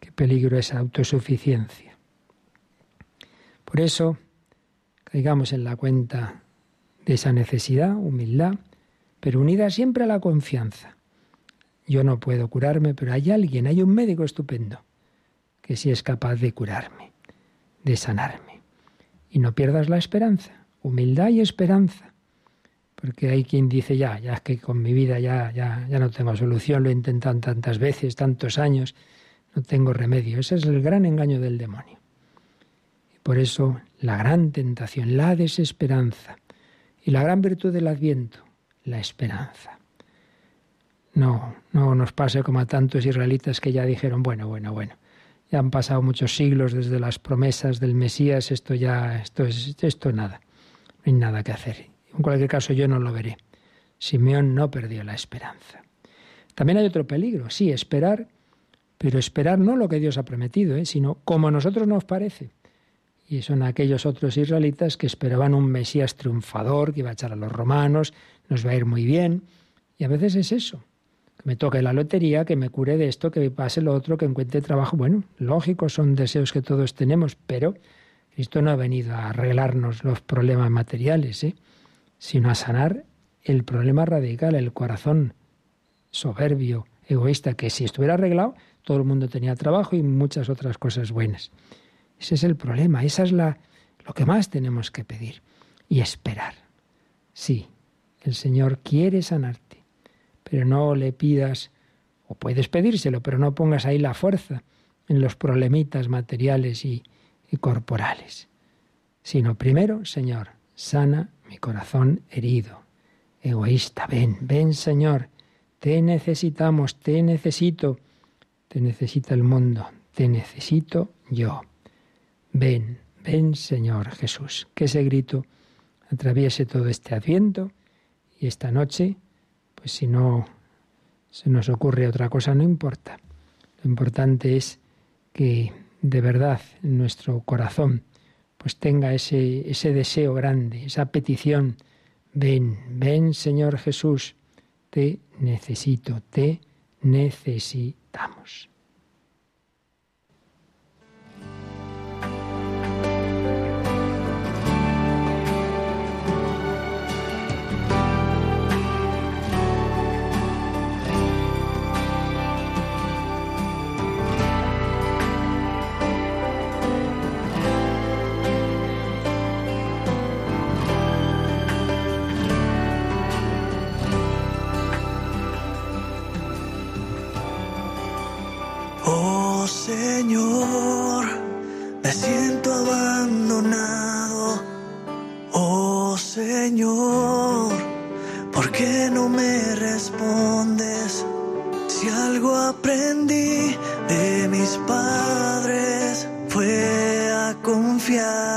Qué 0.00 0.12
peligro 0.12 0.58
esa 0.58 0.78
autosuficiencia. 0.78 1.98
Por 3.64 3.80
eso, 3.80 4.18
caigamos 5.04 5.52
en 5.52 5.64
la 5.64 5.76
cuenta 5.76 6.42
de 7.06 7.14
esa 7.14 7.32
necesidad, 7.32 7.96
humildad, 7.96 8.54
pero 9.24 9.40
unida 9.40 9.70
siempre 9.70 10.04
a 10.04 10.06
la 10.06 10.20
confianza. 10.20 10.98
Yo 11.86 12.04
no 12.04 12.20
puedo 12.20 12.46
curarme, 12.48 12.92
pero 12.92 13.10
hay 13.10 13.30
alguien, 13.30 13.66
hay 13.66 13.80
un 13.80 13.88
médico 13.88 14.22
estupendo 14.22 14.84
que 15.62 15.76
sí 15.76 15.90
es 15.90 16.02
capaz 16.02 16.34
de 16.34 16.52
curarme, 16.52 17.12
de 17.84 17.96
sanarme. 17.96 18.60
Y 19.30 19.38
no 19.38 19.54
pierdas 19.54 19.88
la 19.88 19.96
esperanza, 19.96 20.66
humildad 20.82 21.30
y 21.30 21.40
esperanza. 21.40 22.12
Porque 22.96 23.30
hay 23.30 23.44
quien 23.44 23.70
dice, 23.70 23.96
ya, 23.96 24.18
ya 24.18 24.34
es 24.34 24.40
que 24.42 24.58
con 24.58 24.82
mi 24.82 24.92
vida 24.92 25.18
ya, 25.18 25.50
ya, 25.52 25.88
ya 25.88 25.98
no 25.98 26.10
tengo 26.10 26.36
solución, 26.36 26.82
lo 26.82 26.90
he 26.90 26.92
intentado 26.92 27.40
tantas 27.40 27.78
veces, 27.78 28.16
tantos 28.16 28.58
años, 28.58 28.94
no 29.54 29.62
tengo 29.62 29.94
remedio. 29.94 30.40
Ese 30.40 30.56
es 30.56 30.66
el 30.66 30.82
gran 30.82 31.06
engaño 31.06 31.40
del 31.40 31.56
demonio. 31.56 31.98
Y 33.14 33.20
por 33.22 33.38
eso 33.38 33.80
la 34.00 34.18
gran 34.18 34.52
tentación, 34.52 35.16
la 35.16 35.34
desesperanza 35.34 36.36
y 37.02 37.10
la 37.10 37.22
gran 37.22 37.40
virtud 37.40 37.72
del 37.72 37.86
adviento, 37.86 38.44
la 38.84 38.98
esperanza. 38.98 39.78
No, 41.14 41.54
no 41.72 41.94
nos 41.94 42.12
pase 42.12 42.42
como 42.42 42.60
a 42.60 42.66
tantos 42.66 43.06
israelitas 43.06 43.60
que 43.60 43.72
ya 43.72 43.84
dijeron, 43.84 44.22
bueno, 44.22 44.48
bueno, 44.48 44.72
bueno, 44.72 44.94
ya 45.50 45.58
han 45.58 45.70
pasado 45.70 46.02
muchos 46.02 46.34
siglos 46.34 46.72
desde 46.72 46.98
las 46.98 47.18
promesas 47.18 47.78
del 47.80 47.94
Mesías, 47.94 48.50
esto 48.50 48.74
ya, 48.74 49.20
esto 49.22 49.44
es, 49.44 49.76
esto 49.80 50.12
nada, 50.12 50.40
no 50.88 51.02
hay 51.06 51.12
nada 51.12 51.42
que 51.42 51.52
hacer. 51.52 51.86
En 52.12 52.22
cualquier 52.22 52.48
caso 52.48 52.72
yo 52.72 52.88
no 52.88 52.98
lo 52.98 53.12
veré. 53.12 53.38
Simeón 53.98 54.54
no 54.54 54.70
perdió 54.70 55.04
la 55.04 55.14
esperanza. 55.14 55.82
También 56.54 56.78
hay 56.78 56.86
otro 56.86 57.06
peligro, 57.06 57.50
sí, 57.50 57.70
esperar, 57.70 58.28
pero 58.98 59.18
esperar 59.18 59.58
no 59.58 59.76
lo 59.76 59.88
que 59.88 60.00
Dios 60.00 60.18
ha 60.18 60.24
prometido, 60.24 60.76
¿eh? 60.76 60.84
sino 60.84 61.18
como 61.24 61.48
a 61.48 61.50
nosotros 61.50 61.86
nos 61.86 62.04
parece. 62.04 62.50
Y 63.26 63.42
son 63.42 63.62
aquellos 63.62 64.06
otros 64.06 64.36
israelitas 64.36 64.96
que 64.96 65.06
esperaban 65.06 65.54
un 65.54 65.66
Mesías 65.66 66.16
triunfador, 66.16 66.92
que 66.92 67.00
iba 67.00 67.10
a 67.10 67.14
echar 67.14 67.32
a 67.32 67.36
los 67.36 67.50
romanos, 67.50 68.12
nos 68.48 68.66
va 68.66 68.70
a 68.70 68.76
ir 68.76 68.84
muy 68.84 69.04
bien. 69.04 69.42
Y 69.98 70.04
a 70.04 70.08
veces 70.08 70.34
es 70.34 70.52
eso, 70.52 70.82
que 71.36 71.42
me 71.44 71.56
toque 71.56 71.82
la 71.82 71.92
lotería, 71.92 72.44
que 72.44 72.56
me 72.56 72.70
cure 72.70 72.96
de 72.96 73.08
esto, 73.08 73.30
que 73.30 73.40
me 73.40 73.50
pase 73.50 73.80
lo 73.80 73.94
otro, 73.94 74.16
que 74.16 74.24
encuentre 74.24 74.60
trabajo. 74.60 74.96
Bueno, 74.96 75.24
lógico, 75.38 75.88
son 75.88 76.14
deseos 76.14 76.52
que 76.52 76.62
todos 76.62 76.94
tenemos, 76.94 77.36
pero 77.36 77.74
Cristo 78.34 78.62
no 78.62 78.70
ha 78.70 78.76
venido 78.76 79.14
a 79.14 79.28
arreglarnos 79.28 80.02
los 80.04 80.20
problemas 80.20 80.70
materiales, 80.70 81.44
¿eh? 81.44 81.54
sino 82.18 82.50
a 82.50 82.54
sanar 82.54 83.04
el 83.42 83.64
problema 83.64 84.04
radical, 84.04 84.54
el 84.54 84.72
corazón 84.72 85.34
soberbio, 86.10 86.86
egoísta, 87.06 87.54
que 87.54 87.70
si 87.70 87.84
estuviera 87.84 88.14
arreglado, 88.14 88.54
todo 88.82 88.98
el 88.98 89.04
mundo 89.04 89.28
tenía 89.28 89.54
trabajo 89.54 89.96
y 89.96 90.02
muchas 90.02 90.48
otras 90.48 90.78
cosas 90.78 91.12
buenas. 91.12 91.50
Ese 92.18 92.36
es 92.36 92.44
el 92.44 92.56
problema, 92.56 93.04
esa 93.04 93.22
es 93.22 93.32
la, 93.32 93.58
lo 94.06 94.14
que 94.14 94.24
más 94.24 94.50
tenemos 94.50 94.90
que 94.90 95.04
pedir 95.04 95.42
y 95.88 96.00
esperar. 96.00 96.54
Sí, 97.32 97.66
el 98.24 98.34
Señor 98.34 98.78
quiere 98.78 99.22
sanarte, 99.22 99.84
pero 100.42 100.64
no 100.64 100.94
le 100.94 101.12
pidas, 101.12 101.70
o 102.26 102.34
puedes 102.34 102.68
pedírselo, 102.68 103.22
pero 103.22 103.38
no 103.38 103.54
pongas 103.54 103.84
ahí 103.84 103.98
la 103.98 104.14
fuerza 104.14 104.64
en 105.08 105.20
los 105.20 105.36
problemitas 105.36 106.08
materiales 106.08 106.84
y, 106.84 107.02
corporales, 107.60 108.48
sino 109.22 109.54
primero, 109.54 110.04
Señor, 110.04 110.48
sana 110.74 111.30
mi 111.48 111.58
corazón 111.58 112.22
herido, 112.28 112.80
egoísta, 113.40 114.08
ven, 114.08 114.38
ven 114.40 114.74
Señor, 114.74 115.28
te 115.78 116.02
necesitamos, 116.02 116.96
te 116.98 117.22
necesito, 117.22 118.00
te 118.66 118.80
necesita 118.80 119.34
el 119.34 119.44
mundo, 119.44 119.88
te 120.16 120.26
necesito 120.26 121.12
yo. 121.30 121.62
Ven, 122.52 122.98
ven 123.22 123.54
Señor 123.54 124.10
Jesús, 124.10 124.66
que 124.74 124.86
ese 124.86 125.04
grito 125.04 125.46
atraviese 126.10 126.66
todo 126.66 126.88
este 126.88 127.14
adviento 127.14 127.70
y 128.38 128.46
esta 128.46 128.70
noche, 128.70 129.16
pues 129.74 129.92
si 129.92 130.06
no 130.06 130.46
se 131.30 131.50
nos 131.50 131.68
ocurre 131.68 132.06
otra 132.06 132.28
cosa, 132.28 132.54
no 132.54 132.62
importa. 132.62 133.18
Lo 133.82 133.90
importante 133.90 134.56
es 134.56 134.78
que 135.32 135.72
de 136.00 136.20
verdad 136.20 136.60
en 136.82 136.98
nuestro 136.98 137.40
corazón 137.40 138.02
pues 138.58 138.76
tenga 138.76 139.12
ese, 139.12 139.70
ese 139.70 139.92
deseo 139.92 140.32
grande, 140.34 140.86
esa 140.86 141.06
petición. 141.06 141.76
Ven, 142.32 142.78
ven 142.88 143.34
Señor 143.34 143.78
Jesús, 143.78 144.36
te 144.90 145.18
necesito, 145.38 146.22
te 146.30 146.60
necesitamos. 147.02 148.70
Señor, 179.94 181.24
me 182.02 182.12
siento 182.12 182.72
abandonado. 182.72 184.60
Oh 185.52 186.16
Señor, 186.18 187.72
¿por 188.52 188.72
qué 188.72 189.08
no 189.12 189.28
me 189.28 189.76
respondes? 189.76 191.24
Si 191.86 192.08
algo 192.08 192.56
aprendí 192.56 193.76
de 194.08 194.48
mis 194.48 194.70
padres 194.88 196.26
fue 196.48 197.30
a 197.32 197.54
confiar 197.62 198.53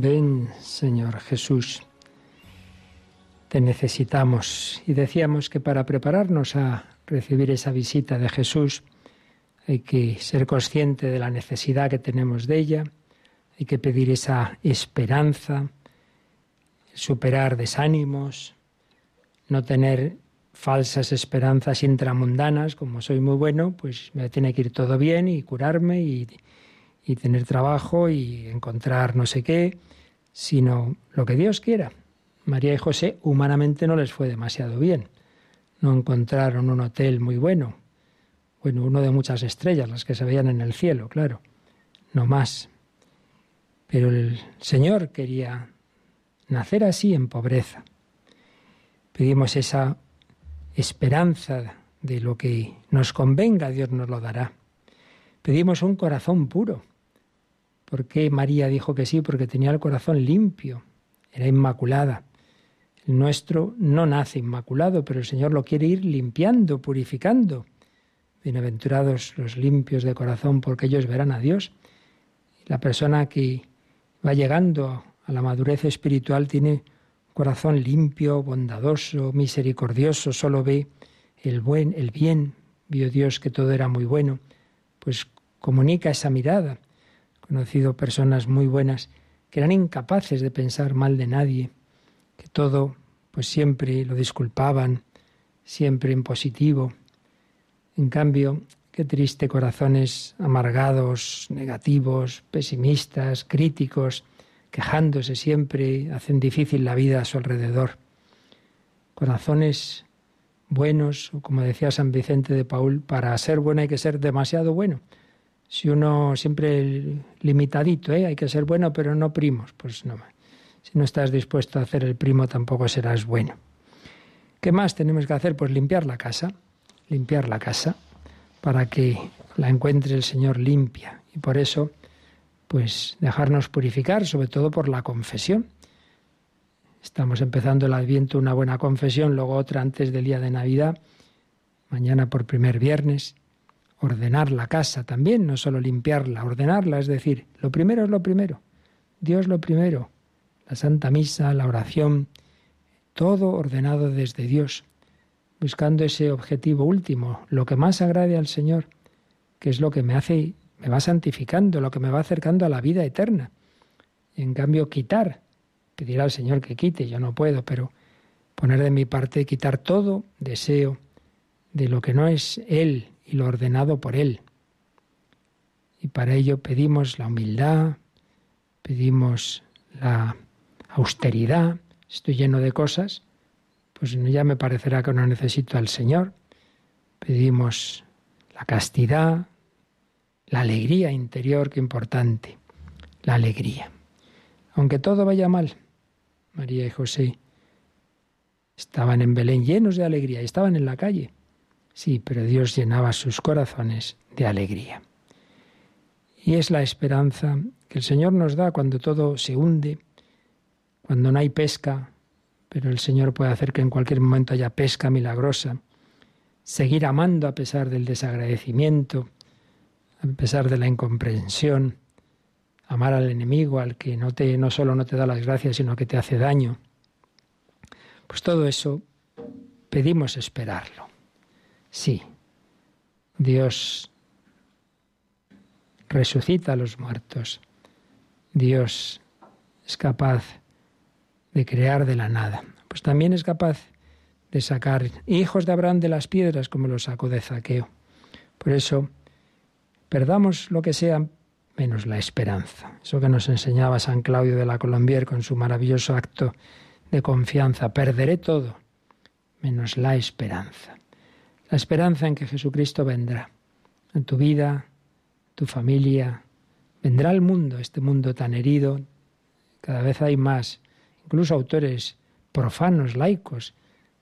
Ven, 0.00 0.50
Señor 0.60 1.20
Jesús. 1.20 1.82
Te 3.48 3.62
necesitamos. 3.62 4.82
Y 4.86 4.92
decíamos 4.92 5.48
que 5.48 5.58
para 5.58 5.86
prepararnos 5.86 6.54
a 6.54 6.84
recibir 7.06 7.50
esa 7.50 7.70
visita 7.70 8.18
de 8.18 8.28
Jesús, 8.28 8.82
hay 9.66 9.78
que 9.78 10.16
ser 10.20 10.46
consciente 10.46 11.06
de 11.06 11.18
la 11.18 11.30
necesidad 11.30 11.88
que 11.88 11.98
tenemos 11.98 12.46
de 12.46 12.58
ella, 12.58 12.84
hay 13.58 13.64
que 13.64 13.78
pedir 13.78 14.10
esa 14.10 14.58
esperanza, 14.62 15.70
superar 16.92 17.56
desánimos, 17.56 18.54
no 19.48 19.64
tener 19.64 20.18
falsas 20.52 21.10
esperanzas 21.12 21.82
intramundanas, 21.82 22.76
como 22.76 23.00
soy 23.00 23.20
muy 23.20 23.36
bueno, 23.36 23.74
pues 23.74 24.10
me 24.12 24.28
tiene 24.28 24.52
que 24.52 24.60
ir 24.60 24.72
todo 24.72 24.98
bien 24.98 25.26
y 25.26 25.42
curarme 25.42 26.02
y, 26.02 26.26
y 27.06 27.14
tener 27.14 27.44
trabajo 27.44 28.08
y 28.08 28.48
encontrar 28.48 29.14
no 29.14 29.26
sé 29.26 29.44
qué, 29.44 29.78
sino 30.32 30.96
lo 31.12 31.24
que 31.24 31.36
Dios 31.36 31.60
quiera. 31.60 31.92
María 32.44 32.74
y 32.74 32.78
José 32.78 33.18
humanamente 33.22 33.86
no 33.86 33.94
les 33.94 34.12
fue 34.12 34.28
demasiado 34.28 34.80
bien. 34.80 35.08
No 35.80 35.94
encontraron 35.94 36.68
un 36.68 36.80
hotel 36.80 37.20
muy 37.20 37.36
bueno. 37.36 37.76
Bueno, 38.62 38.84
uno 38.84 39.00
de 39.00 39.10
muchas 39.12 39.44
estrellas, 39.44 39.88
las 39.88 40.04
que 40.04 40.16
se 40.16 40.24
veían 40.24 40.48
en 40.48 40.60
el 40.60 40.72
cielo, 40.72 41.08
claro. 41.08 41.40
No 42.12 42.26
más. 42.26 42.68
Pero 43.86 44.10
el 44.10 44.40
Señor 44.58 45.10
quería 45.10 45.70
nacer 46.48 46.82
así 46.82 47.14
en 47.14 47.28
pobreza. 47.28 47.84
Pedimos 49.12 49.54
esa 49.54 49.96
esperanza 50.74 51.74
de 52.02 52.20
lo 52.20 52.36
que 52.36 52.74
nos 52.90 53.12
convenga, 53.12 53.70
Dios 53.70 53.92
nos 53.92 54.08
lo 54.08 54.20
dará. 54.20 54.52
Pedimos 55.42 55.82
un 55.82 55.94
corazón 55.94 56.48
puro, 56.48 56.82
¿Por 57.86 58.06
qué 58.06 58.30
María 58.30 58.66
dijo 58.66 58.94
que 58.94 59.06
sí? 59.06 59.20
Porque 59.22 59.46
tenía 59.46 59.70
el 59.70 59.78
corazón 59.78 60.24
limpio, 60.24 60.82
era 61.32 61.46
inmaculada. 61.46 62.24
El 63.06 63.16
nuestro 63.16 63.74
no 63.78 64.06
nace 64.06 64.40
inmaculado, 64.40 65.04
pero 65.04 65.20
el 65.20 65.24
Señor 65.24 65.52
lo 65.52 65.64
quiere 65.64 65.86
ir 65.86 66.04
limpiando, 66.04 66.82
purificando. 66.82 67.64
Bienaventurados 68.42 69.38
los 69.38 69.56
limpios 69.56 70.02
de 70.02 70.14
corazón, 70.14 70.60
porque 70.60 70.86
ellos 70.86 71.06
verán 71.06 71.30
a 71.30 71.38
Dios. 71.38 71.70
La 72.66 72.80
persona 72.80 73.26
que 73.28 73.62
va 74.26 74.34
llegando 74.34 75.04
a 75.24 75.32
la 75.32 75.40
madurez 75.40 75.84
espiritual 75.84 76.48
tiene 76.48 76.82
corazón 77.34 77.80
limpio, 77.80 78.42
bondadoso, 78.42 79.32
misericordioso, 79.32 80.32
solo 80.32 80.64
ve 80.64 80.88
el 81.36 81.60
buen, 81.60 81.94
el 81.96 82.10
bien, 82.10 82.54
vio 82.88 83.10
Dios 83.10 83.38
que 83.38 83.50
todo 83.50 83.70
era 83.70 83.86
muy 83.86 84.04
bueno, 84.04 84.40
pues 84.98 85.28
comunica 85.60 86.10
esa 86.10 86.30
mirada. 86.30 86.80
Conocido 87.48 87.96
personas 87.96 88.46
muy 88.48 88.66
buenas 88.66 89.08
que 89.50 89.60
eran 89.60 89.72
incapaces 89.72 90.40
de 90.40 90.50
pensar 90.50 90.94
mal 90.94 91.16
de 91.16 91.26
nadie, 91.26 91.70
que 92.36 92.48
todo 92.48 92.96
pues 93.30 93.48
siempre 93.48 94.04
lo 94.04 94.14
disculpaban, 94.14 95.02
siempre 95.64 96.12
en 96.12 96.22
positivo. 96.22 96.92
En 97.96 98.08
cambio, 98.08 98.62
qué 98.90 99.04
triste 99.04 99.48
corazones 99.48 100.34
amargados, 100.38 101.46
negativos, 101.50 102.42
pesimistas, 102.50 103.44
críticos, 103.44 104.24
quejándose 104.70 105.36
siempre, 105.36 106.10
hacen 106.12 106.40
difícil 106.40 106.84
la 106.84 106.94
vida 106.94 107.20
a 107.20 107.24
su 107.24 107.38
alrededor. 107.38 107.98
Corazones 109.14 110.04
buenos, 110.68 111.32
o 111.34 111.40
como 111.40 111.62
decía 111.62 111.90
San 111.90 112.12
Vicente 112.12 112.54
de 112.54 112.64
Paul, 112.64 113.00
para 113.00 113.36
ser 113.38 113.60
bueno 113.60 113.82
hay 113.82 113.88
que 113.88 113.98
ser 113.98 114.18
demasiado 114.18 114.72
bueno. 114.72 115.00
Si 115.68 115.88
uno 115.88 116.36
siempre 116.36 117.22
limitadito, 117.40 118.12
¿eh? 118.12 118.26
hay 118.26 118.36
que 118.36 118.48
ser 118.48 118.64
bueno, 118.64 118.92
pero 118.92 119.14
no 119.14 119.32
primos, 119.32 119.72
pues 119.76 120.04
no. 120.04 120.16
Si 120.82 120.96
no 120.96 121.04
estás 121.04 121.32
dispuesto 121.32 121.78
a 121.78 121.82
hacer 121.82 122.04
el 122.04 122.14
primo, 122.14 122.46
tampoco 122.46 122.88
serás 122.88 123.26
bueno. 123.26 123.54
¿Qué 124.60 124.72
más 124.72 124.94
tenemos 124.94 125.26
que 125.26 125.32
hacer? 125.32 125.56
Pues 125.56 125.70
limpiar 125.70 126.06
la 126.06 126.16
casa, 126.16 126.52
limpiar 127.08 127.48
la 127.48 127.58
casa, 127.58 127.96
para 128.60 128.86
que 128.86 129.18
la 129.56 129.68
encuentre 129.68 130.14
el 130.14 130.22
Señor 130.22 130.58
limpia. 130.58 131.22
Y 131.34 131.38
por 131.38 131.58
eso, 131.58 131.90
pues 132.68 133.16
dejarnos 133.20 133.68
purificar, 133.68 134.26
sobre 134.26 134.48
todo 134.48 134.70
por 134.70 134.88
la 134.88 135.02
confesión. 135.02 135.66
Estamos 137.02 137.40
empezando 137.40 137.86
el 137.86 137.94
Adviento, 137.94 138.38
una 138.38 138.52
buena 138.52 138.78
confesión, 138.78 139.36
luego 139.36 139.54
otra 139.54 139.80
antes 139.80 140.12
del 140.12 140.24
día 140.24 140.40
de 140.40 140.50
Navidad, 140.50 140.98
mañana 141.90 142.28
por 142.28 142.46
primer 142.46 142.78
viernes. 142.78 143.36
Ordenar 143.98 144.52
la 144.52 144.66
casa 144.66 145.04
también, 145.04 145.46
no 145.46 145.56
solo 145.56 145.80
limpiarla, 145.80 146.44
ordenarla, 146.44 146.98
es 146.98 147.06
decir, 147.06 147.46
lo 147.60 147.70
primero 147.70 148.04
es 148.04 148.10
lo 148.10 148.22
primero. 148.22 148.60
Dios 149.20 149.48
lo 149.48 149.60
primero, 149.60 150.10
la 150.68 150.76
Santa 150.76 151.10
Misa, 151.10 151.54
la 151.54 151.66
oración, 151.66 152.28
todo 153.14 153.50
ordenado 153.50 154.10
desde 154.10 154.46
Dios, 154.46 154.84
buscando 155.58 156.04
ese 156.04 156.30
objetivo 156.30 156.84
último, 156.84 157.40
lo 157.48 157.64
que 157.64 157.76
más 157.76 158.02
agrade 158.02 158.36
al 158.36 158.46
Señor, 158.46 158.88
que 159.58 159.70
es 159.70 159.80
lo 159.80 159.90
que 159.90 160.02
me 160.02 160.14
hace, 160.14 160.52
me 160.78 160.88
va 160.88 161.00
santificando, 161.00 161.80
lo 161.80 161.90
que 161.90 162.00
me 162.00 162.10
va 162.10 162.20
acercando 162.20 162.66
a 162.66 162.68
la 162.68 162.82
vida 162.82 163.04
eterna. 163.04 163.50
En 164.34 164.52
cambio, 164.52 164.90
quitar 164.90 165.40
pedir 165.94 166.20
al 166.20 166.30
Señor 166.30 166.60
que 166.60 166.76
quite, 166.76 167.08
yo 167.08 167.18
no 167.18 167.34
puedo, 167.34 167.64
pero 167.64 167.90
poner 168.54 168.82
de 168.82 168.90
mi 168.90 169.06
parte, 169.06 169.46
quitar 169.46 169.78
todo 169.78 170.24
deseo 170.38 170.98
de 171.72 171.88
lo 171.88 172.02
que 172.02 172.12
no 172.12 172.28
es 172.28 172.60
Él 172.68 173.08
y 173.26 173.36
lo 173.36 173.46
ordenado 173.46 174.00
por 174.00 174.16
Él. 174.16 174.40
Y 176.00 176.08
para 176.08 176.34
ello 176.34 176.58
pedimos 176.58 177.18
la 177.18 177.26
humildad, 177.26 177.96
pedimos 178.82 179.62
la 180.00 180.36
austeridad, 180.88 181.78
estoy 182.08 182.36
lleno 182.36 182.60
de 182.60 182.72
cosas, 182.72 183.22
pues 183.98 184.12
ya 184.12 184.44
me 184.44 184.56
parecerá 184.56 185.02
que 185.02 185.12
no 185.12 185.26
necesito 185.26 185.78
al 185.78 185.88
Señor. 185.88 186.32
Pedimos 187.18 188.04
la 188.54 188.64
castidad, 188.64 189.46
la 190.46 190.60
alegría 190.60 191.10
interior, 191.10 191.70
que 191.70 191.80
importante, 191.80 192.58
la 193.22 193.34
alegría. 193.34 193.90
Aunque 194.74 194.98
todo 194.98 195.24
vaya 195.24 195.48
mal, 195.48 195.74
María 196.52 196.86
y 196.86 196.90
José 196.90 197.38
estaban 198.76 199.22
en 199.22 199.34
Belén 199.34 199.64
llenos 199.64 199.96
de 199.96 200.04
alegría 200.04 200.42
y 200.42 200.44
estaban 200.44 200.76
en 200.76 200.84
la 200.84 200.96
calle. 200.96 201.32
Sí, 201.96 202.18
pero 202.18 202.44
Dios 202.44 202.76
llenaba 202.76 203.14
sus 203.14 203.40
corazones 203.40 204.18
de 204.36 204.46
alegría. 204.46 205.00
Y 206.44 206.56
es 206.56 206.70
la 206.70 206.82
esperanza 206.82 207.58
que 207.88 208.00
el 208.00 208.04
Señor 208.04 208.34
nos 208.34 208.54
da 208.54 208.70
cuando 208.70 208.98
todo 208.98 209.38
se 209.38 209.56
hunde, 209.56 209.98
cuando 211.00 211.32
no 211.32 211.38
hay 211.38 211.48
pesca, 211.48 212.10
pero 212.68 212.90
el 212.90 212.98
Señor 212.98 213.32
puede 213.32 213.50
hacer 213.50 213.72
que 213.72 213.80
en 213.80 213.88
cualquier 213.88 214.20
momento 214.20 214.52
haya 214.52 214.68
pesca 214.68 215.08
milagrosa. 215.08 215.78
Seguir 216.64 217.06
amando 217.06 217.48
a 217.48 217.54
pesar 217.54 217.88
del 217.88 218.04
desagradecimiento, 218.04 219.30
a 220.20 220.26
pesar 220.26 220.68
de 220.68 220.76
la 220.76 220.86
incomprensión, 220.86 221.96
amar 222.88 223.14
al 223.14 223.30
enemigo, 223.30 223.80
al 223.80 223.96
que 223.96 224.18
no, 224.18 224.32
te, 224.32 224.58
no 224.58 224.70
solo 224.70 224.94
no 224.94 225.06
te 225.06 225.16
da 225.16 225.26
las 225.26 225.40
gracias, 225.46 225.76
sino 225.76 225.96
que 225.96 226.04
te 226.04 226.18
hace 226.18 226.36
daño. 226.36 226.76
Pues 228.26 228.42
todo 228.42 228.68
eso 228.68 229.00
pedimos 229.88 230.36
esperarlo. 230.36 231.05
Sí, 231.96 232.22
Dios 233.38 234.12
resucita 236.10 236.74
a 236.74 236.76
los 236.76 237.00
muertos. 237.00 237.62
Dios 238.52 239.22
es 239.86 239.96
capaz 239.96 240.60
de 241.54 241.64
crear 241.64 242.04
de 242.04 242.14
la 242.14 242.28
nada. 242.28 242.64
Pues 242.86 243.00
también 243.00 243.32
es 243.32 243.44
capaz 243.44 243.78
de 244.52 244.60
sacar 244.60 245.10
hijos 245.24 245.64
de 245.64 245.72
Abraham 245.72 246.00
de 246.00 246.10
las 246.10 246.28
piedras 246.28 246.68
como 246.68 246.86
lo 246.86 246.98
sacó 246.98 247.30
de 247.30 247.40
Zaqueo. 247.40 247.88
Por 248.58 248.74
eso, 248.74 249.08
perdamos 250.10 250.70
lo 250.70 250.82
que 250.82 250.92
sea 250.92 251.26
menos 251.78 252.04
la 252.04 252.18
esperanza. 252.18 252.92
Eso 253.02 253.20
que 253.20 253.30
nos 253.30 253.48
enseñaba 253.48 254.00
San 254.00 254.20
Claudio 254.20 254.56
de 254.56 254.66
la 254.66 254.78
Colombier 254.78 255.24
con 255.24 255.42
su 255.42 255.56
maravilloso 255.56 256.14
acto 256.14 256.52
de 257.10 257.22
confianza. 257.22 257.94
Perderé 257.94 258.36
todo, 258.36 258.76
menos 259.62 259.96
la 259.96 260.14
esperanza. 260.14 260.95
La 261.70 261.76
esperanza 261.76 262.26
en 262.26 262.34
que 262.34 262.46
Jesucristo 262.46 263.04
vendrá. 263.04 263.50
En 264.14 264.24
tu 264.24 264.36
vida, 264.36 264.86
tu 265.54 265.66
familia, 265.66 266.42
vendrá 267.02 267.30
al 267.30 267.40
mundo, 267.40 267.78
este 267.78 268.00
mundo 268.00 268.34
tan 268.34 268.54
herido. 268.54 269.00
Cada 269.80 270.02
vez 270.02 270.22
hay 270.22 270.36
más, 270.36 270.80
incluso 271.24 271.54
autores 271.54 272.16
profanos, 272.52 273.16
laicos, 273.16 273.74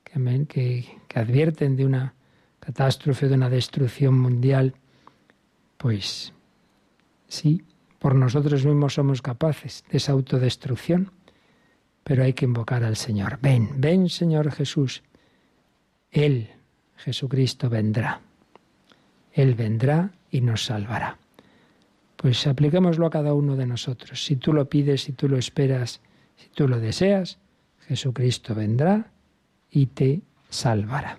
que, 0.02 0.86
que, 1.08 1.18
advierten 1.18 1.76
de 1.76 1.86
una 1.86 2.14
catástrofe, 2.60 3.28
de 3.28 3.34
una 3.34 3.50
destrucción 3.50 4.18
mundial. 4.18 4.74
Pues 5.76 6.34
Sí, 7.34 7.64
por 7.98 8.14
nosotros 8.14 8.64
mismos 8.64 8.94
somos 8.94 9.20
capaces 9.20 9.84
de 9.90 9.96
esa 9.96 10.12
autodestrucción, 10.12 11.10
pero 12.04 12.22
hay 12.22 12.32
que 12.32 12.44
invocar 12.44 12.84
al 12.84 12.94
Señor. 12.94 13.40
Ven, 13.42 13.70
ven 13.78 14.08
Señor 14.08 14.52
Jesús. 14.52 15.02
Él, 16.12 16.50
Jesucristo, 16.96 17.68
vendrá. 17.68 18.20
Él 19.32 19.54
vendrá 19.54 20.12
y 20.30 20.40
nos 20.40 20.64
salvará. 20.64 21.18
Pues 22.16 22.46
apliquémoslo 22.46 23.06
a 23.06 23.10
cada 23.10 23.34
uno 23.34 23.56
de 23.56 23.66
nosotros. 23.66 24.24
Si 24.24 24.36
tú 24.36 24.52
lo 24.52 24.68
pides, 24.68 25.02
si 25.02 25.12
tú 25.12 25.28
lo 25.28 25.36
esperas, 25.36 26.00
si 26.36 26.48
tú 26.48 26.68
lo 26.68 26.80
deseas, 26.80 27.38
Jesucristo 27.80 28.54
vendrá 28.54 29.10
y 29.70 29.86
te 29.86 30.22
salvará. 30.48 31.18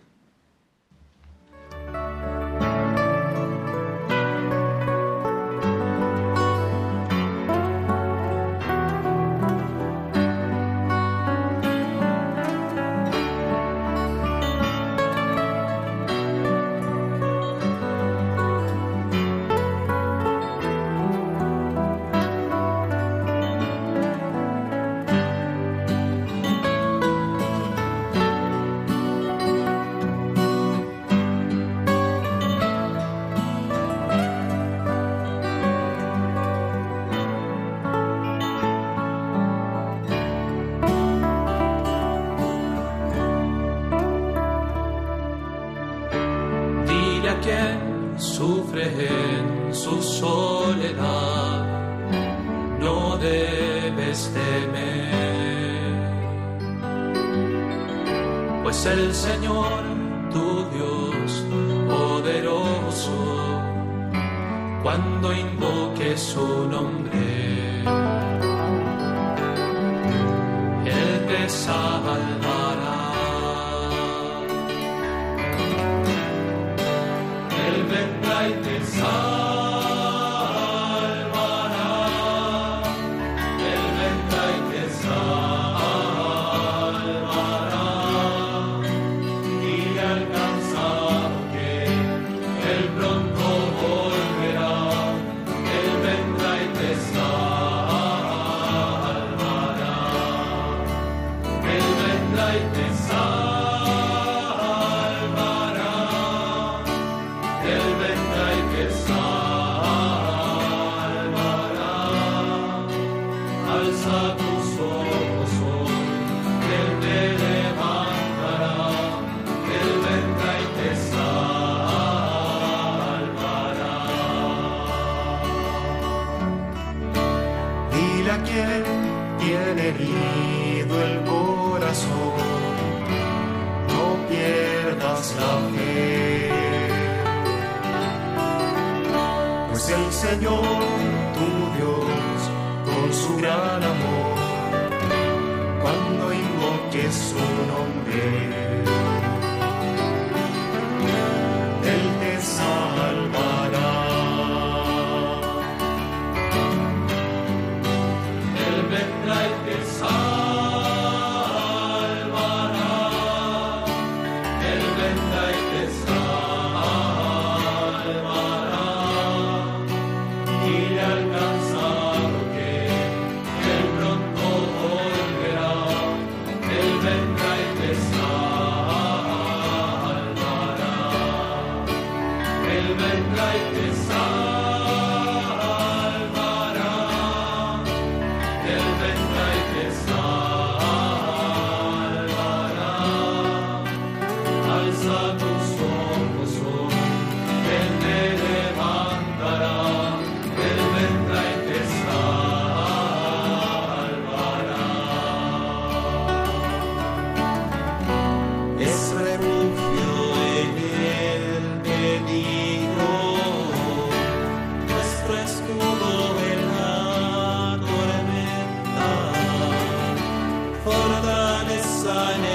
Tus 114.06 114.12
ojos, 114.80 115.90
él 116.78 116.90
te 117.02 117.20
levantará, 117.44 118.78
él 119.78 119.92
venga 120.06 120.52
y 120.62 120.66
te 120.78 120.90
salvará. 121.10 121.46
Dile 127.94 128.32
a 128.32 128.34
quien 128.44 128.84
tiene 129.40 129.82
herido 129.90 130.94
el 131.02 131.16
corazón, 131.24 132.38
no 133.90 134.04
pierdas 134.30 135.26
la 135.40 135.54
fe, 135.76 136.52
pues 139.72 139.86
el 139.90 140.06
Señor. 140.12 140.85
Lord. 148.18 148.65
Oradan 220.86 221.70
es 221.72 221.86
sahne 222.04 222.55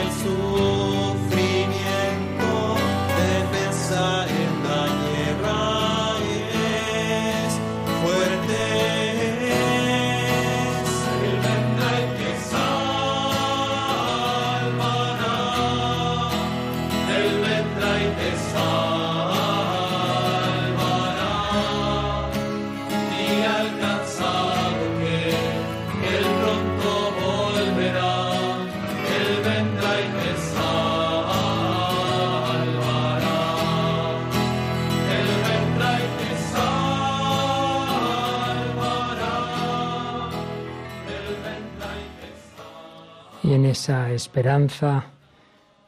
esa 43.81 44.13
esperanza, 44.13 45.07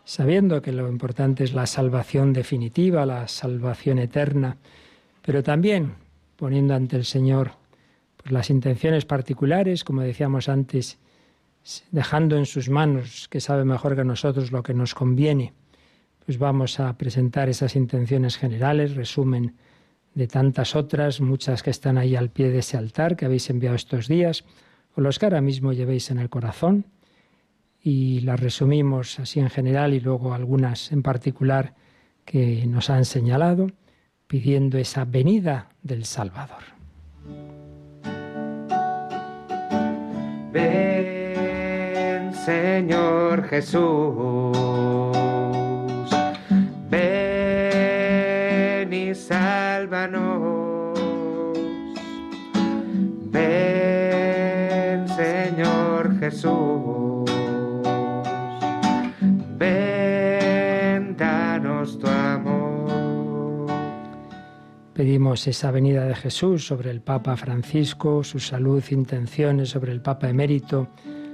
sabiendo 0.06 0.62
que 0.62 0.72
lo 0.72 0.88
importante 0.88 1.44
es 1.44 1.52
la 1.52 1.66
salvación 1.66 2.32
definitiva, 2.32 3.04
la 3.04 3.28
salvación 3.28 3.98
eterna, 3.98 4.56
pero 5.20 5.42
también 5.42 5.92
poniendo 6.36 6.74
ante 6.74 6.96
el 6.96 7.04
Señor 7.04 7.50
pues, 8.16 8.32
las 8.32 8.48
intenciones 8.48 9.04
particulares, 9.04 9.84
como 9.84 10.00
decíamos 10.00 10.48
antes, 10.48 10.98
dejando 11.90 12.38
en 12.38 12.46
sus 12.46 12.70
manos, 12.70 13.28
que 13.28 13.42
sabe 13.42 13.66
mejor 13.66 13.94
que 13.94 14.04
nosotros 14.04 14.52
lo 14.52 14.62
que 14.62 14.72
nos 14.72 14.94
conviene, 14.94 15.52
pues 16.24 16.38
vamos 16.38 16.80
a 16.80 16.96
presentar 16.96 17.50
esas 17.50 17.76
intenciones 17.76 18.38
generales, 18.38 18.96
resumen 18.96 19.54
de 20.14 20.28
tantas 20.28 20.74
otras, 20.76 21.20
muchas 21.20 21.62
que 21.62 21.68
están 21.68 21.98
ahí 21.98 22.16
al 22.16 22.30
pie 22.30 22.48
de 22.48 22.60
ese 22.60 22.78
altar 22.78 23.16
que 23.16 23.26
habéis 23.26 23.50
enviado 23.50 23.76
estos 23.76 24.08
días, 24.08 24.46
o 24.96 25.02
los 25.02 25.18
que 25.18 25.26
ahora 25.26 25.42
mismo 25.42 25.74
llevéis 25.74 26.10
en 26.10 26.18
el 26.18 26.30
corazón 26.30 26.86
y 27.82 28.20
las 28.20 28.38
resumimos 28.38 29.18
así 29.18 29.40
en 29.40 29.50
general 29.50 29.92
y 29.92 30.00
luego 30.00 30.34
algunas 30.34 30.92
en 30.92 31.02
particular 31.02 31.74
que 32.24 32.64
nos 32.66 32.88
han 32.90 33.04
señalado, 33.04 33.66
pidiendo 34.28 34.78
esa 34.78 35.04
venida 35.04 35.70
del 35.82 36.04
Salvador. 36.04 36.62
Ven, 40.52 42.32
Señor 42.32 43.48
Jesús, 43.48 44.56
ven 46.88 48.12
y 48.92 49.14
sálvanos. 49.14 51.00
Ven, 53.32 55.08
Señor 55.08 56.18
Jesús. 56.20 57.11
Pedimos 64.94 65.46
esa 65.48 65.70
venida 65.72 66.04
de 66.04 66.14
Jesús 66.14 66.66
sobre 66.66 66.90
el 66.90 67.00
Papa 67.00 67.36
Francisco, 67.36 68.22
su 68.22 68.38
salud, 68.38 68.82
intenciones 68.90 69.70
sobre 69.70 69.90
el 69.90 70.00
Papa 70.00 70.28
emérito, 70.28 70.88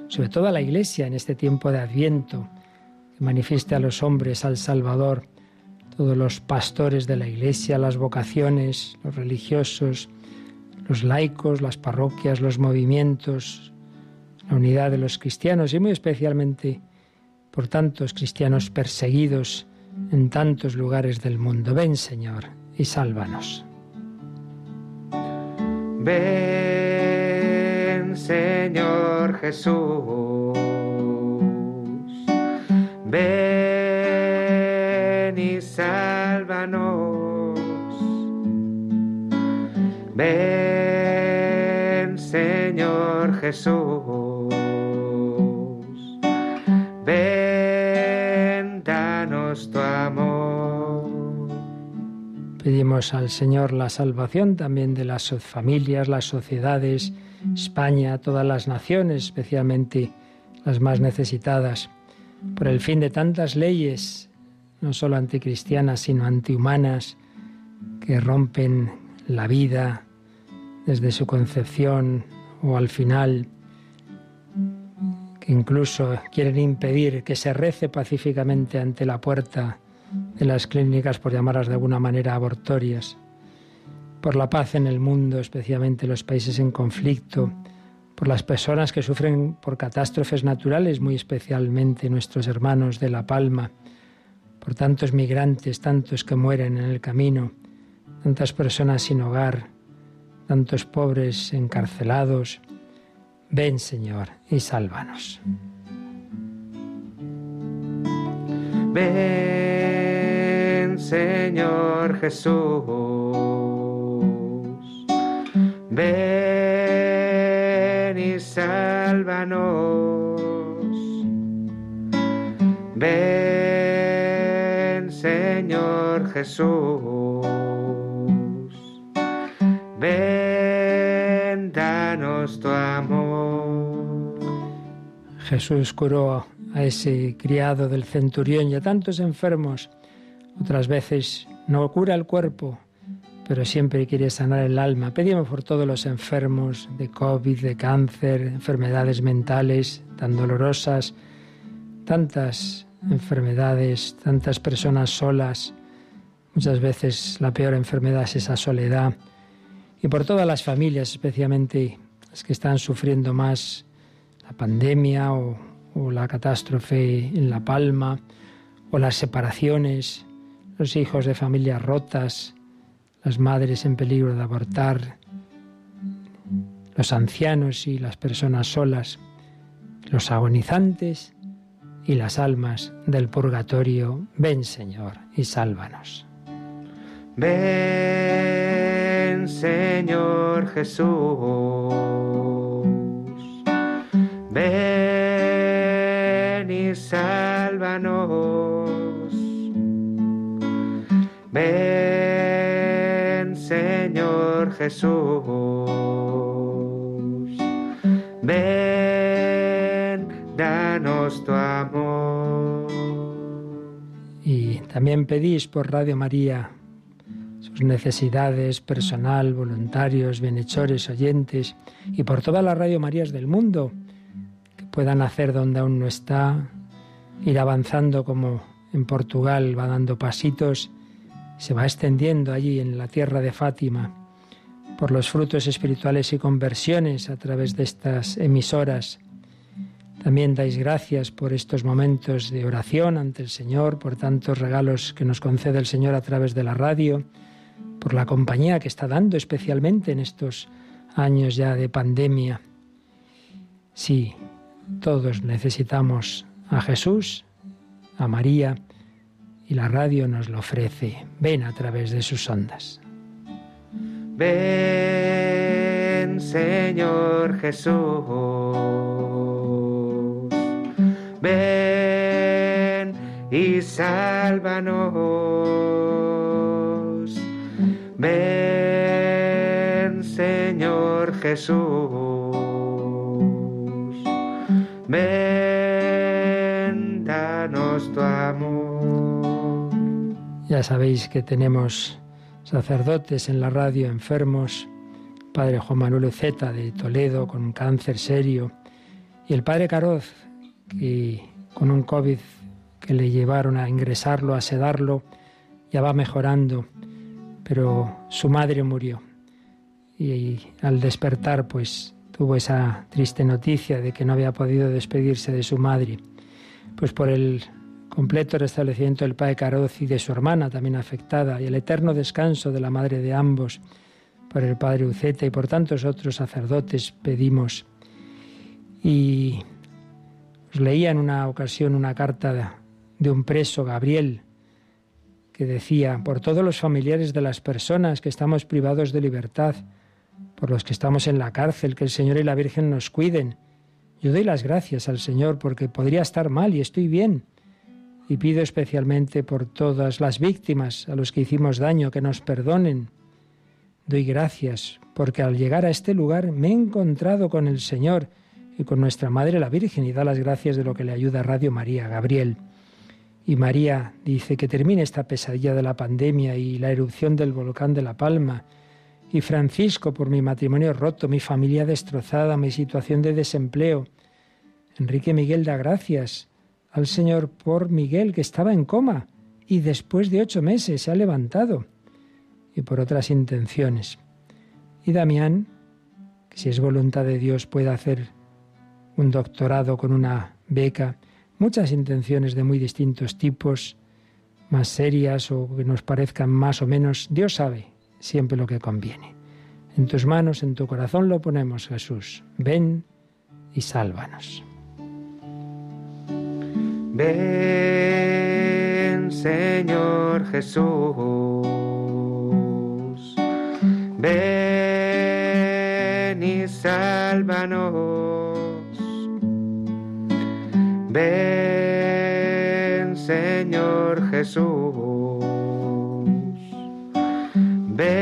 sobre 0.09 0.31
toda 0.31 0.51
la 0.51 0.63
Iglesia 0.63 1.07
en 1.07 1.13
este 1.13 1.35
tiempo 1.35 1.71
de 1.71 1.81
Adviento, 1.81 2.49
que 3.17 3.25
manifieste 3.25 3.75
a 3.75 3.79
los 3.79 4.03
hombres 4.03 4.45
al 4.47 4.57
Salvador, 4.57 5.29
todos 5.97 6.17
los 6.17 6.41
pastores 6.41 7.07
de 7.07 7.17
la 7.17 7.29
Iglesia, 7.29 7.77
las 7.77 7.99
vocaciones, 7.99 8.97
los 9.05 9.17
religiosos, 9.17 10.09
los 10.89 11.05
laicos, 11.05 11.61
las 11.61 11.77
parroquias, 11.77 12.41
los 12.41 12.59
movimientos, 12.59 13.75
la 14.49 14.57
unidad 14.57 14.93
de 14.93 14.99
los 14.99 15.19
cristianos 15.19 15.75
y 15.75 15.79
muy 15.79 15.91
especialmente 15.91 16.81
por 17.51 17.69
tantos 17.69 18.15
cristianos 18.15 18.71
perseguidos 18.71 19.68
en 20.11 20.31
tantos 20.31 20.75
lugares 20.75 21.23
del 21.23 21.39
mundo. 21.39 21.75
Ven, 21.75 21.97
Señor, 21.97 22.47
y 22.77 22.85
sálvanos. 22.85 23.65
Ven, 26.01 27.37
Señor 28.17 29.39
Jesús. 29.41 30.57
Ven 33.07 34.09
y 35.39 35.61
sálvanos. 35.61 37.59
Ven, 40.15 42.17
Señor 42.19 43.35
Jesús. 43.41 44.55
Ven, 47.05 47.38
Pedimos 52.63 53.15
al 53.15 53.31
Señor 53.31 53.73
la 53.73 53.89
salvación 53.89 54.57
también 54.57 54.95
de 54.95 55.05
las 55.05 55.31
familias, 55.39 56.09
las 56.09 56.25
sociedades, 56.25 57.13
España, 57.55 58.19
todas 58.19 58.45
las 58.45 58.69
naciones, 58.69 59.25
especialmente 59.25 60.13
las 60.65 60.81
más 60.81 61.01
necesitadas 61.01 61.89
por 62.55 62.69
el 62.69 62.81
fin 62.81 63.01
de 63.01 63.11
tantas 63.11 63.57
leyes, 63.57 64.31
no 64.81 64.93
solo 64.93 65.17
anticristianas, 65.17 66.01
sino 66.01 66.25
antihumanas, 66.25 67.17
que 68.01 68.21
rompen 68.21 68.91
la 69.27 69.47
vida 69.47 70.05
desde 70.87 71.13
su 71.13 71.27
concepción 71.27 72.25
o 72.63 72.77
al 72.77 72.89
final, 72.89 73.49
incluso 75.49 76.19
quieren 76.31 76.59
impedir 76.59 77.25
que 77.25 77.35
se 77.35 77.53
rece 77.53 77.89
pacíficamente 77.89 78.79
ante 78.79 79.05
la 79.05 79.21
puerta 79.21 79.79
de 80.37 80.45
las 80.45 80.67
clínicas, 80.67 81.19
por 81.19 81.33
llamarlas 81.33 81.67
de 81.69 81.75
alguna 81.75 81.99
manera 81.99 82.35
abortorias, 82.35 83.19
por 84.21 84.37
la 84.37 84.49
paz 84.49 84.75
en 84.75 84.87
el 84.87 85.01
mundo, 85.01 85.39
especialmente 85.39 86.07
los 86.07 86.25
países 86.25 86.59
en 86.59 86.71
conflicto, 86.71 87.53
por 88.15 88.29
las 88.29 88.43
personas 88.43 88.93
que 88.93 89.03
sufren 89.03 89.55
por 89.55 89.77
catástrofes 89.77 90.45
naturales, 90.45 91.01
muy 91.01 91.15
especialmente 91.15 92.11
nuestros 92.11 92.47
hermanos 92.47 93.01
de 93.01 93.11
La 93.11 93.27
Palma, 93.27 93.71
por 94.59 94.75
tantos 94.75 95.13
migrantes, 95.13 95.81
tantos 95.81 96.25
que 96.25 96.37
mueren 96.37 96.79
en 96.79 96.85
el 96.85 97.01
camino, 97.01 97.53
tantas 98.23 98.53
personas 98.53 99.03
sin 99.03 99.23
hogar, 99.23 99.69
tantos 100.47 100.85
pobres 100.85 101.53
encarcelados. 101.55 102.61
Ven, 103.51 103.79
Señor, 103.79 104.29
y 104.51 104.61
sálvanos. 104.61 105.41
Ven, 108.93 110.99
Señor 110.99 112.21
Jesús. 112.21 112.85
Ven 115.91 117.09
y 118.19 118.39
sálvanos. 118.39 120.43
Ven, 122.97 125.11
Señor 125.11 126.31
Jesús. 126.33 127.47
Ven, 129.99 131.73
danos 131.73 132.61
tu 132.61 132.69
amor. 132.69 133.28
Jesús 135.49 135.95
curó 135.95 136.47
a 136.75 136.83
ese 136.85 137.35
criado 137.39 137.89
del 137.89 138.05
centurión 138.05 138.69
y 138.69 138.75
a 138.75 138.83
tantos 138.83 139.19
enfermos. 139.19 139.89
Otras 140.61 140.89
veces 140.89 141.49
no 141.67 141.91
cura 141.91 142.15
el 142.15 142.27
cuerpo, 142.27 142.79
pero 143.49 143.65
siempre 143.65 144.07
quiere 144.07 144.29
sanar 144.29 144.65
el 144.65 144.79
alma. 144.79 145.15
Pedimos 145.15 145.49
por 145.49 145.63
todos 145.63 145.87
los 145.87 146.05
enfermos 146.05 146.91
de 146.99 147.11
COVID, 147.11 147.61
de 147.61 147.77
cáncer, 147.79 148.43
enfermedades 148.43 149.23
mentales 149.23 150.03
tan 150.19 150.37
dolorosas, 150.37 151.15
tantas 152.05 152.87
enfermedades, 153.11 154.19
tantas 154.23 154.61
personas 154.61 155.09
solas. 155.09 155.73
Muchas 156.53 156.79
veces 156.79 157.41
la 157.41 157.55
peor 157.55 157.73
enfermedad 157.73 158.25
es 158.25 158.37
esa 158.37 158.57
soledad. 158.59 159.15
Y 160.03 160.09
por 160.09 160.27
todas 160.27 160.47
las 160.47 160.63
familias, 160.63 161.13
especialmente 161.13 161.99
las 162.29 162.45
que 162.45 162.53
están 162.53 162.79
sufriendo 162.79 163.33
más 163.33 163.87
la 164.49 164.57
pandemia 164.57 165.33
o, 165.33 165.57
la 166.11 166.27
catástrofe 166.29 167.27
en 167.27 167.51
La 167.51 167.61
Palma, 167.61 168.19
o 168.91 168.99
las 168.99 169.17
separaciones, 169.17 170.25
los 170.79 170.97
hijos 170.97 171.27
de 171.27 171.35
familias 171.35 171.83
rotas, 171.83 172.55
las 173.25 173.39
madres 173.39 173.85
en 173.85 173.97
peligro 173.97 174.35
de 174.35 174.41
abortar, 174.43 175.19
los 176.97 177.13
ancianos 177.13 177.87
y 177.87 177.99
las 177.99 178.17
personas 178.17 178.69
solas, 178.69 179.19
los 180.11 180.31
agonizantes 180.31 181.35
y 182.05 182.15
las 182.15 182.39
almas 182.39 182.95
del 183.07 183.29
purgatorio. 183.29 184.27
Ven, 184.37 184.65
Señor, 184.65 185.19
y 185.37 185.45
sálvanos. 185.45 186.27
Ven, 187.37 187.59
Señor 189.47 190.69
Jesús. 190.69 192.58
Ven 194.59 194.67
y 196.69 196.93
sálvanos. 196.97 198.91
Ven, 201.53 203.55
Señor 203.55 204.73
Jesús. 204.73 205.45
Ven, 208.43 210.27
danos 210.57 211.45
tu 211.45 211.53
amor. 211.53 212.89
Y 214.45 214.79
también 214.93 215.27
pedís 215.27 215.69
por 215.69 215.93
Radio 215.93 216.17
María 216.17 216.73
sus 217.61 217.81
necesidades 217.83 218.81
personal, 218.81 219.55
voluntarios, 219.55 220.41
bienhechores, 220.41 221.09
oyentes 221.09 221.77
y 222.13 222.25
por 222.25 222.43
todas 222.43 222.65
las 222.65 222.77
Radio 222.77 222.99
Marías 222.99 223.31
del 223.31 223.47
mundo 223.47 223.93
que 224.99 225.05
puedan 225.05 225.23
hacer 225.23 225.53
donde 225.53 225.79
aún 225.79 226.01
no 226.01 226.09
está, 226.09 226.71
ir 227.47 227.61
avanzando 227.61 228.25
como 228.25 228.61
en 228.93 229.05
Portugal 229.05 229.79
va 229.79 229.87
dando 229.87 230.19
pasitos, 230.19 230.91
se 231.57 231.73
va 231.73 231.85
extendiendo 231.85 232.53
allí 232.53 232.81
en 232.81 232.99
la 232.99 233.07
tierra 233.07 233.41
de 233.41 233.53
Fátima 233.53 234.13
por 234.99 235.13
los 235.13 235.31
frutos 235.31 235.69
espirituales 235.69 236.33
y 236.33 236.39
conversiones 236.39 237.31
a 237.31 237.37
través 237.37 237.77
de 237.77 237.85
estas 237.85 238.39
emisoras. 238.39 239.21
También 240.25 240.57
dais 240.57 240.77
gracias 240.77 241.31
por 241.31 241.53
estos 241.53 241.85
momentos 241.85 242.51
de 242.51 242.67
oración 242.67 243.19
ante 243.19 243.43
el 243.43 243.51
Señor, 243.51 244.01
por 244.01 244.17
tantos 244.17 244.59
regalos 244.59 245.15
que 245.15 245.25
nos 245.25 245.39
concede 245.39 245.79
el 245.79 245.87
Señor 245.87 246.17
a 246.17 246.23
través 246.23 246.57
de 246.57 246.65
la 246.65 246.75
radio, 246.75 247.23
por 248.01 248.15
la 248.15 248.27
compañía 248.27 248.81
que 248.81 248.89
está 248.89 249.07
dando 249.07 249.37
especialmente 249.37 250.11
en 250.11 250.19
estos 250.19 250.69
años 251.15 251.55
ya 251.55 251.77
de 251.77 251.89
pandemia. 251.89 252.61
Sí, 253.95 254.35
todos 255.01 255.43
necesitamos 255.43 256.47
a 256.71 256.81
Jesús, 256.81 257.45
a 258.19 258.29
María, 258.29 258.77
y 259.67 259.75
la 259.75 259.89
radio 259.89 260.27
nos 260.29 260.49
lo 260.49 260.61
ofrece. 260.61 261.27
Ven 261.41 261.63
a 261.63 261.73
través 261.73 262.11
de 262.11 262.23
sus 262.23 262.49
ondas. 262.49 263.01
Ven, 264.37 265.61
Señor 266.41 267.59
Jesús. 267.61 267.95
Ven 271.41 273.13
y 273.51 273.83
sálvanos. 273.83 275.09
Ven, 278.17 279.45
Señor 280.25 281.35
Jesús. 281.41 283.08
Ven, 285.09 285.25
danos 287.25 288.13
tu 288.13 288.21
amor. 288.21 289.89
Ya 290.69 290.83
sabéis 290.83 291.29
que 291.29 291.43
tenemos 291.43 292.21
sacerdotes 292.63 293.49
en 293.49 293.59
la 293.61 293.71
radio 293.71 294.09
enfermos, 294.09 294.87
padre 295.55 295.79
Juan 295.79 296.01
Manuel 296.01 296.31
Zeta 296.31 296.73
de 296.73 296.93
Toledo 296.93 297.47
con 297.47 297.73
cáncer 297.73 298.19
serio 298.19 298.71
y 299.47 299.55
el 299.55 299.65
padre 299.65 299.89
Caroz 299.89 300.31
que 300.91 301.43
con 301.73 301.91
un 301.91 302.03
COVID 302.03 302.39
que 303.01 303.15
le 303.15 303.31
llevaron 303.31 303.79
a 303.79 303.89
ingresarlo, 303.89 304.55
a 304.55 304.61
sedarlo, 304.61 305.23
ya 305.91 306.03
va 306.03 306.13
mejorando, 306.13 306.85
pero 307.65 308.27
su 308.29 308.51
madre 308.51 308.83
murió 308.83 309.23
y 310.19 310.61
al 310.83 311.01
despertar 311.01 311.67
pues 311.67 312.15
tuvo 312.39 312.55
esa 312.55 313.05
triste 313.11 313.45
noticia 313.45 314.01
de 314.01 314.13
que 314.13 314.25
no 314.25 314.35
había 314.35 314.53
podido 314.53 314.89
despedirse 314.89 315.51
de 315.51 315.65
su 315.65 315.77
madre. 315.77 316.19
pues 316.95 317.13
por 317.13 317.29
el 317.29 317.63
completo 318.09 318.59
restablecimiento 318.59 319.25
del 319.25 319.35
padre 319.35 319.57
Caroz 319.57 320.01
y 320.03 320.07
de 320.07 320.19
su 320.19 320.33
hermana 320.33 320.71
también 320.71 320.97
afectada, 320.97 321.61
y 321.61 321.67
el 321.67 321.75
eterno 321.75 322.15
descanso 322.15 322.71
de 322.71 322.81
la 322.81 322.91
madre 322.91 323.19
de 323.19 323.35
ambos, 323.35 323.81
por 324.49 324.63
el 324.63 324.77
padre 324.77 325.07
Uceta 325.07 325.47
y 325.47 325.51
por 325.51 325.69
tantos 325.69 326.05
otros 326.05 326.37
sacerdotes 326.37 327.13
pedimos. 327.13 327.87
Y 329.03 329.61
os 330.73 330.81
leía 330.81 331.11
en 331.11 331.19
una 331.19 331.49
ocasión 331.49 331.95
una 331.95 332.15
carta 332.15 332.79
de 333.19 333.31
un 333.31 333.45
preso, 333.45 333.85
Gabriel, 333.85 334.43
que 335.53 335.67
decía, 335.67 336.21
por 336.25 336.41
todos 336.41 336.65
los 336.65 336.79
familiares 336.81 337.33
de 337.33 337.43
las 337.43 337.61
personas 337.61 338.21
que 338.21 338.29
estamos 338.29 338.65
privados 338.65 339.13
de 339.13 339.21
libertad, 339.21 339.75
por 340.57 340.71
los 340.71 340.85
que 340.85 340.93
estamos 340.93 341.27
en 341.27 341.39
la 341.39 341.53
cárcel, 341.53 341.95
que 341.95 342.05
el 342.05 342.11
Señor 342.11 342.37
y 342.39 342.43
la 342.43 342.55
Virgen 342.55 342.91
nos 342.91 343.11
cuiden. 343.11 343.57
Yo 344.21 344.33
doy 344.33 344.45
las 344.45 344.63
gracias 344.63 345.09
al 345.09 345.19
Señor 345.19 345.59
porque 345.59 345.89
podría 345.89 346.23
estar 346.23 346.49
mal 346.49 346.75
y 346.75 346.81
estoy 346.81 347.09
bien. 347.09 347.45
Y 348.29 348.37
pido 348.37 348.61
especialmente 348.61 349.43
por 349.43 349.67
todas 349.67 350.21
las 350.21 350.39
víctimas 350.39 351.09
a 351.09 351.17
los 351.17 351.33
que 351.33 351.43
hicimos 351.43 351.79
daño, 351.79 352.11
que 352.11 352.21
nos 352.21 352.41
perdonen. 352.41 353.11
Doy 354.07 354.25
gracias 354.25 355.01
porque 355.15 355.43
al 355.43 355.57
llegar 355.57 355.85
a 355.85 355.91
este 355.91 356.15
lugar 356.15 356.53
me 356.53 356.69
he 356.69 356.73
encontrado 356.73 357.49
con 357.49 357.69
el 357.69 357.81
Señor 357.81 358.29
y 358.79 358.85
con 358.85 359.01
nuestra 359.01 359.31
Madre 359.31 359.59
la 359.59 359.69
Virgen 359.69 360.05
y 360.05 360.13
da 360.13 360.25
las 360.25 360.39
gracias 360.39 360.77
de 360.77 360.85
lo 360.85 360.95
que 360.95 361.05
le 361.05 361.13
ayuda 361.13 361.43
Radio 361.43 361.73
María, 361.73 362.09
Gabriel. 362.09 362.57
Y 363.45 363.57
María 363.57 364.13
dice 364.25 364.57
que 364.57 364.69
termine 364.69 365.03
esta 365.03 365.27
pesadilla 365.27 365.75
de 365.75 365.83
la 365.83 365.97
pandemia 365.97 366.57
y 366.57 366.79
la 366.79 366.93
erupción 366.93 367.35
del 367.35 367.53
volcán 367.53 367.95
de 367.95 368.03
La 368.03 368.17
Palma. 368.17 368.65
Y 369.31 369.41
Francisco 369.43 370.15
por 370.15 370.31
mi 370.31 370.41
matrimonio 370.41 370.93
roto, 370.93 371.29
mi 371.29 371.41
familia 371.41 371.85
destrozada, 371.85 372.57
mi 372.57 372.71
situación 372.71 373.21
de 373.21 373.35
desempleo. 373.35 374.07
Enrique 374.99 375.35
Miguel 375.35 375.65
da 375.65 375.77
gracias 375.77 376.49
al 376.91 377.07
Señor 377.07 377.49
por 377.51 377.91
Miguel, 377.91 378.33
que 378.33 378.41
estaba 378.41 378.73
en 378.73 378.85
coma 378.85 379.27
y 379.67 379.81
después 379.81 380.31
de 380.31 380.41
ocho 380.41 380.63
meses 380.63 381.03
se 381.03 381.11
ha 381.11 381.15
levantado. 381.15 381.85
Y 382.75 382.83
por 382.83 383.01
otras 383.01 383.31
intenciones. 383.31 384.19
Y 385.05 385.13
Damián, 385.13 385.67
que 386.49 386.59
si 386.59 386.69
es 386.69 386.81
voluntad 386.81 387.25
de 387.25 387.39
Dios 387.39 387.67
puede 387.67 387.91
hacer 387.91 388.29
un 389.17 389.31
doctorado 389.31 389.97
con 389.97 390.13
una 390.13 390.57
beca 390.69 391.19
muchas 391.59 391.93
intenciones 391.93 392.55
de 392.55 392.63
muy 392.63 392.79
distintos 392.79 393.37
tipos, 393.37 393.97
más 394.71 394.89
serias 394.89 395.51
o 395.51 395.69
que 395.77 395.85
nos 395.85 396.03
parezcan 396.03 396.51
más 396.51 396.83
o 396.83 396.87
menos. 396.87 397.27
Dios 397.31 397.55
sabe 397.55 397.98
siempre 398.19 398.57
lo 398.57 398.67
que 398.67 398.79
conviene. 398.79 399.35
En 399.97 400.07
tus 400.07 400.27
manos, 400.27 400.63
en 400.63 400.75
tu 400.75 400.87
corazón 400.87 401.29
lo 401.29 401.41
ponemos, 401.41 401.89
Jesús. 401.89 402.45
Ven 402.57 403.05
y 403.75 403.81
sálvanos. 403.81 404.65
Ven, 407.15 407.33
Señor 409.33 410.45
Jesús. 410.47 411.67
Ven 414.19 416.43
y 416.43 416.69
sálvanos. 416.69 418.59
Ven, 421.11 423.17
Señor 423.17 424.31
Jesús. 424.31 425.18
Ven, 427.99 428.13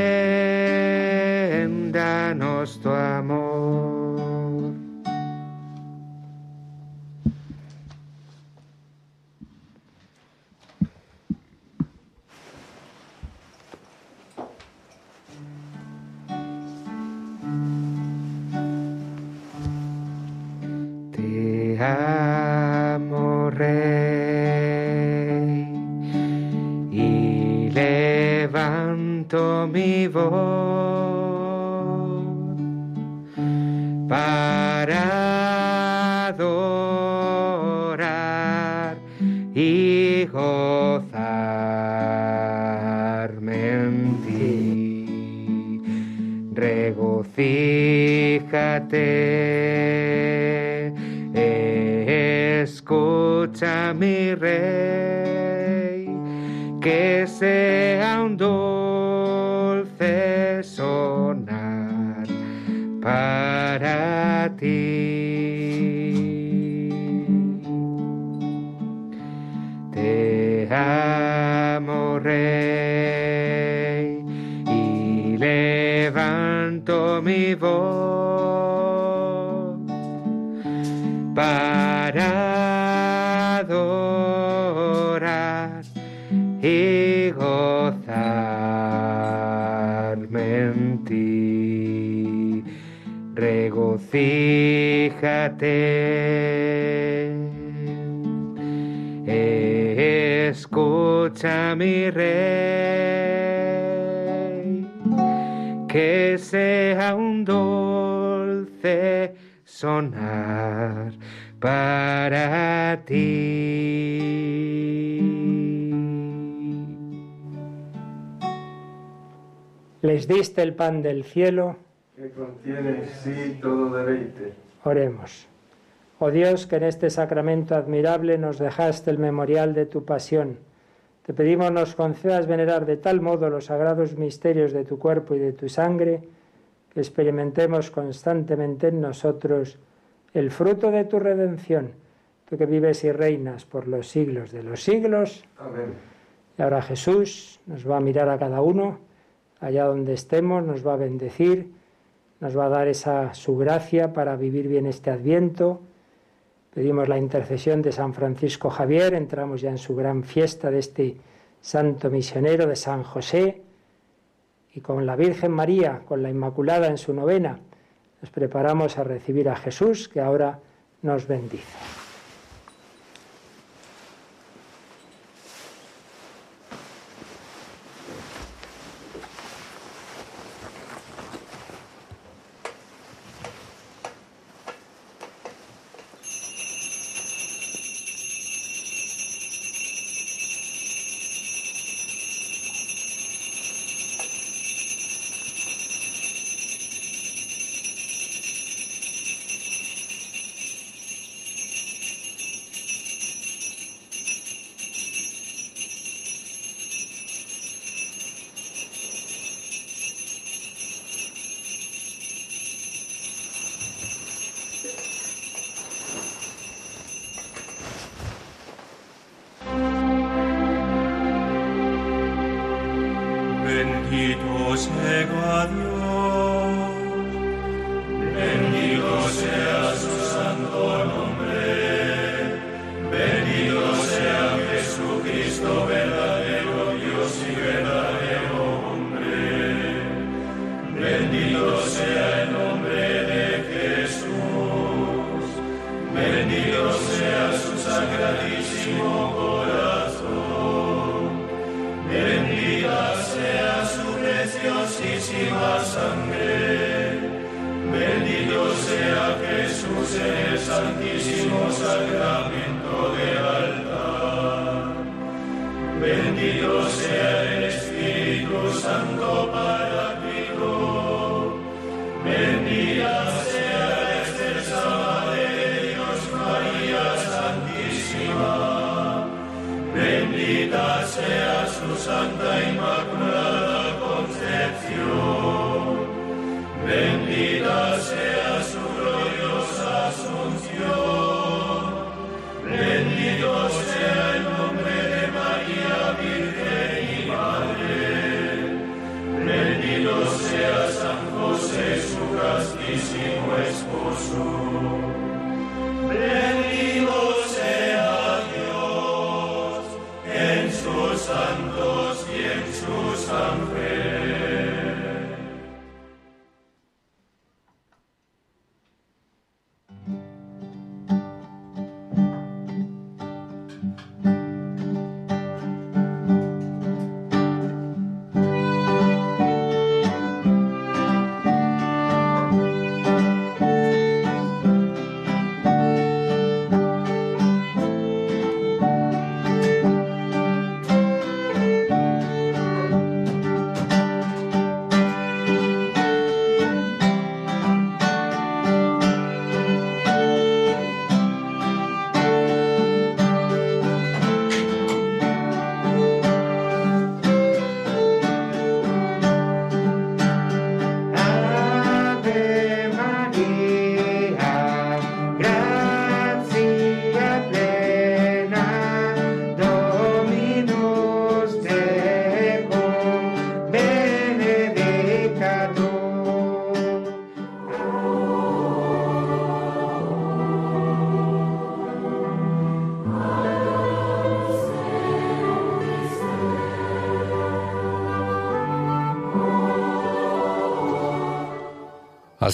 danos 1.91 2.79
tu 2.81 2.89
amor. 2.89 3.36
Regocíjate, 48.77 49.33
escucha 52.61 53.93
mi 53.93 54.35
rey, 54.35 56.07
que 56.79 57.25
sea 57.27 58.16
Escucha 100.49 101.75
mi 101.75 102.09
rey, 102.09 102.27
que 105.87 106.37
sea 106.37 107.15
un 107.15 107.45
dulce 107.45 109.33
sonar 109.63 111.11
para 111.59 113.01
ti. 113.05 113.17
Les 120.01 120.27
diste 120.27 120.61
el 120.63 120.73
pan 120.73 121.01
del 121.01 121.23
cielo, 121.23 121.75
que 122.15 122.31
contiene 122.31 122.89
en 122.89 123.05
sí 123.05 123.57
todo 123.61 123.93
deleite. 123.95 124.66
Oremos. 124.83 125.47
Oh 126.19 126.31
Dios, 126.31 126.65
que 126.65 126.77
en 126.77 126.83
este 126.83 127.09
sacramento 127.09 127.75
admirable 127.75 128.37
nos 128.37 128.57
dejaste 128.57 129.11
el 129.11 129.19
memorial 129.19 129.73
de 129.73 129.85
tu 129.85 130.03
pasión. 130.03 130.57
Te 131.25 131.33
pedimos 131.33 131.71
nos 131.71 131.93
concedas 131.93 132.47
venerar 132.47 132.85
de 132.85 132.97
tal 132.97 133.21
modo 133.21 133.49
los 133.49 133.65
sagrados 133.65 134.17
misterios 134.17 134.71
de 134.71 134.85
tu 134.85 134.97
cuerpo 134.97 135.35
y 135.35 135.39
de 135.39 135.51
tu 135.51 135.69
sangre, 135.69 136.23
que 136.93 136.99
experimentemos 137.01 137.91
constantemente 137.91 138.87
en 138.87 139.01
nosotros 139.01 139.77
el 140.33 140.49
fruto 140.51 140.89
de 140.89 141.03
tu 141.05 141.19
redención, 141.19 141.91
tú 142.49 142.57
que 142.57 142.65
vives 142.65 143.03
y 143.03 143.11
reinas 143.11 143.65
por 143.65 143.87
los 143.87 144.07
siglos 144.07 144.51
de 144.51 144.63
los 144.63 144.81
siglos. 144.81 145.43
Amén. 145.59 145.93
Y 146.57 146.61
ahora 146.61 146.81
Jesús 146.81 147.59
nos 147.67 147.87
va 147.87 147.97
a 147.97 148.01
mirar 148.01 148.29
a 148.29 148.39
cada 148.39 148.61
uno, 148.61 148.99
allá 149.59 149.85
donde 149.85 150.13
estemos, 150.13 150.63
nos 150.63 150.85
va 150.85 150.93
a 150.93 150.97
bendecir, 150.97 151.71
nos 152.39 152.57
va 152.57 152.65
a 152.65 152.69
dar 152.69 152.87
esa 152.87 153.33
su 153.33 153.57
gracia 153.57 154.13
para 154.13 154.35
vivir 154.35 154.67
bien 154.67 154.85
este 154.85 155.09
adviento. 155.09 155.81
Pedimos 156.73 157.07
la 157.07 157.17
intercesión 157.17 157.81
de 157.81 157.91
San 157.91 158.13
Francisco 158.13 158.69
Javier, 158.69 159.13
entramos 159.13 159.61
ya 159.61 159.69
en 159.69 159.77
su 159.77 159.95
gran 159.95 160.23
fiesta 160.23 160.69
de 160.69 160.79
este 160.79 161.17
santo 161.61 162.09
misionero 162.09 162.67
de 162.67 162.75
San 162.75 163.03
José 163.03 163.61
y 164.73 164.81
con 164.81 165.05
la 165.05 165.15
Virgen 165.15 165.51
María, 165.51 166.01
con 166.05 166.21
la 166.21 166.29
Inmaculada 166.29 166.87
en 166.87 166.99
su 166.99 167.13
novena, 167.13 167.59
nos 168.21 168.31
preparamos 168.31 168.97
a 168.97 169.03
recibir 169.03 169.49
a 169.49 169.55
Jesús 169.55 170.07
que 170.07 170.21
ahora 170.21 170.59
nos 171.01 171.27
bendice. 171.27 171.96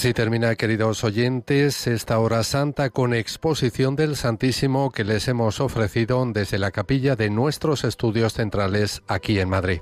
Así 0.04 0.12
termina, 0.12 0.54
queridos 0.54 1.02
oyentes, 1.02 1.86
esta 1.86 2.18
hora 2.18 2.42
santa 2.42 2.90
con 2.90 3.14
exposición 3.14 3.96
del 3.96 4.16
Santísimo 4.16 4.90
que 4.90 5.02
les 5.02 5.28
hemos 5.28 5.60
ofrecido 5.60 6.22
desde 6.26 6.58
la 6.58 6.72
capilla 6.72 7.16
de 7.16 7.30
nuestros 7.30 7.84
estudios 7.84 8.34
centrales 8.34 9.02
aquí 9.08 9.40
en 9.40 9.48
Madrid. 9.48 9.80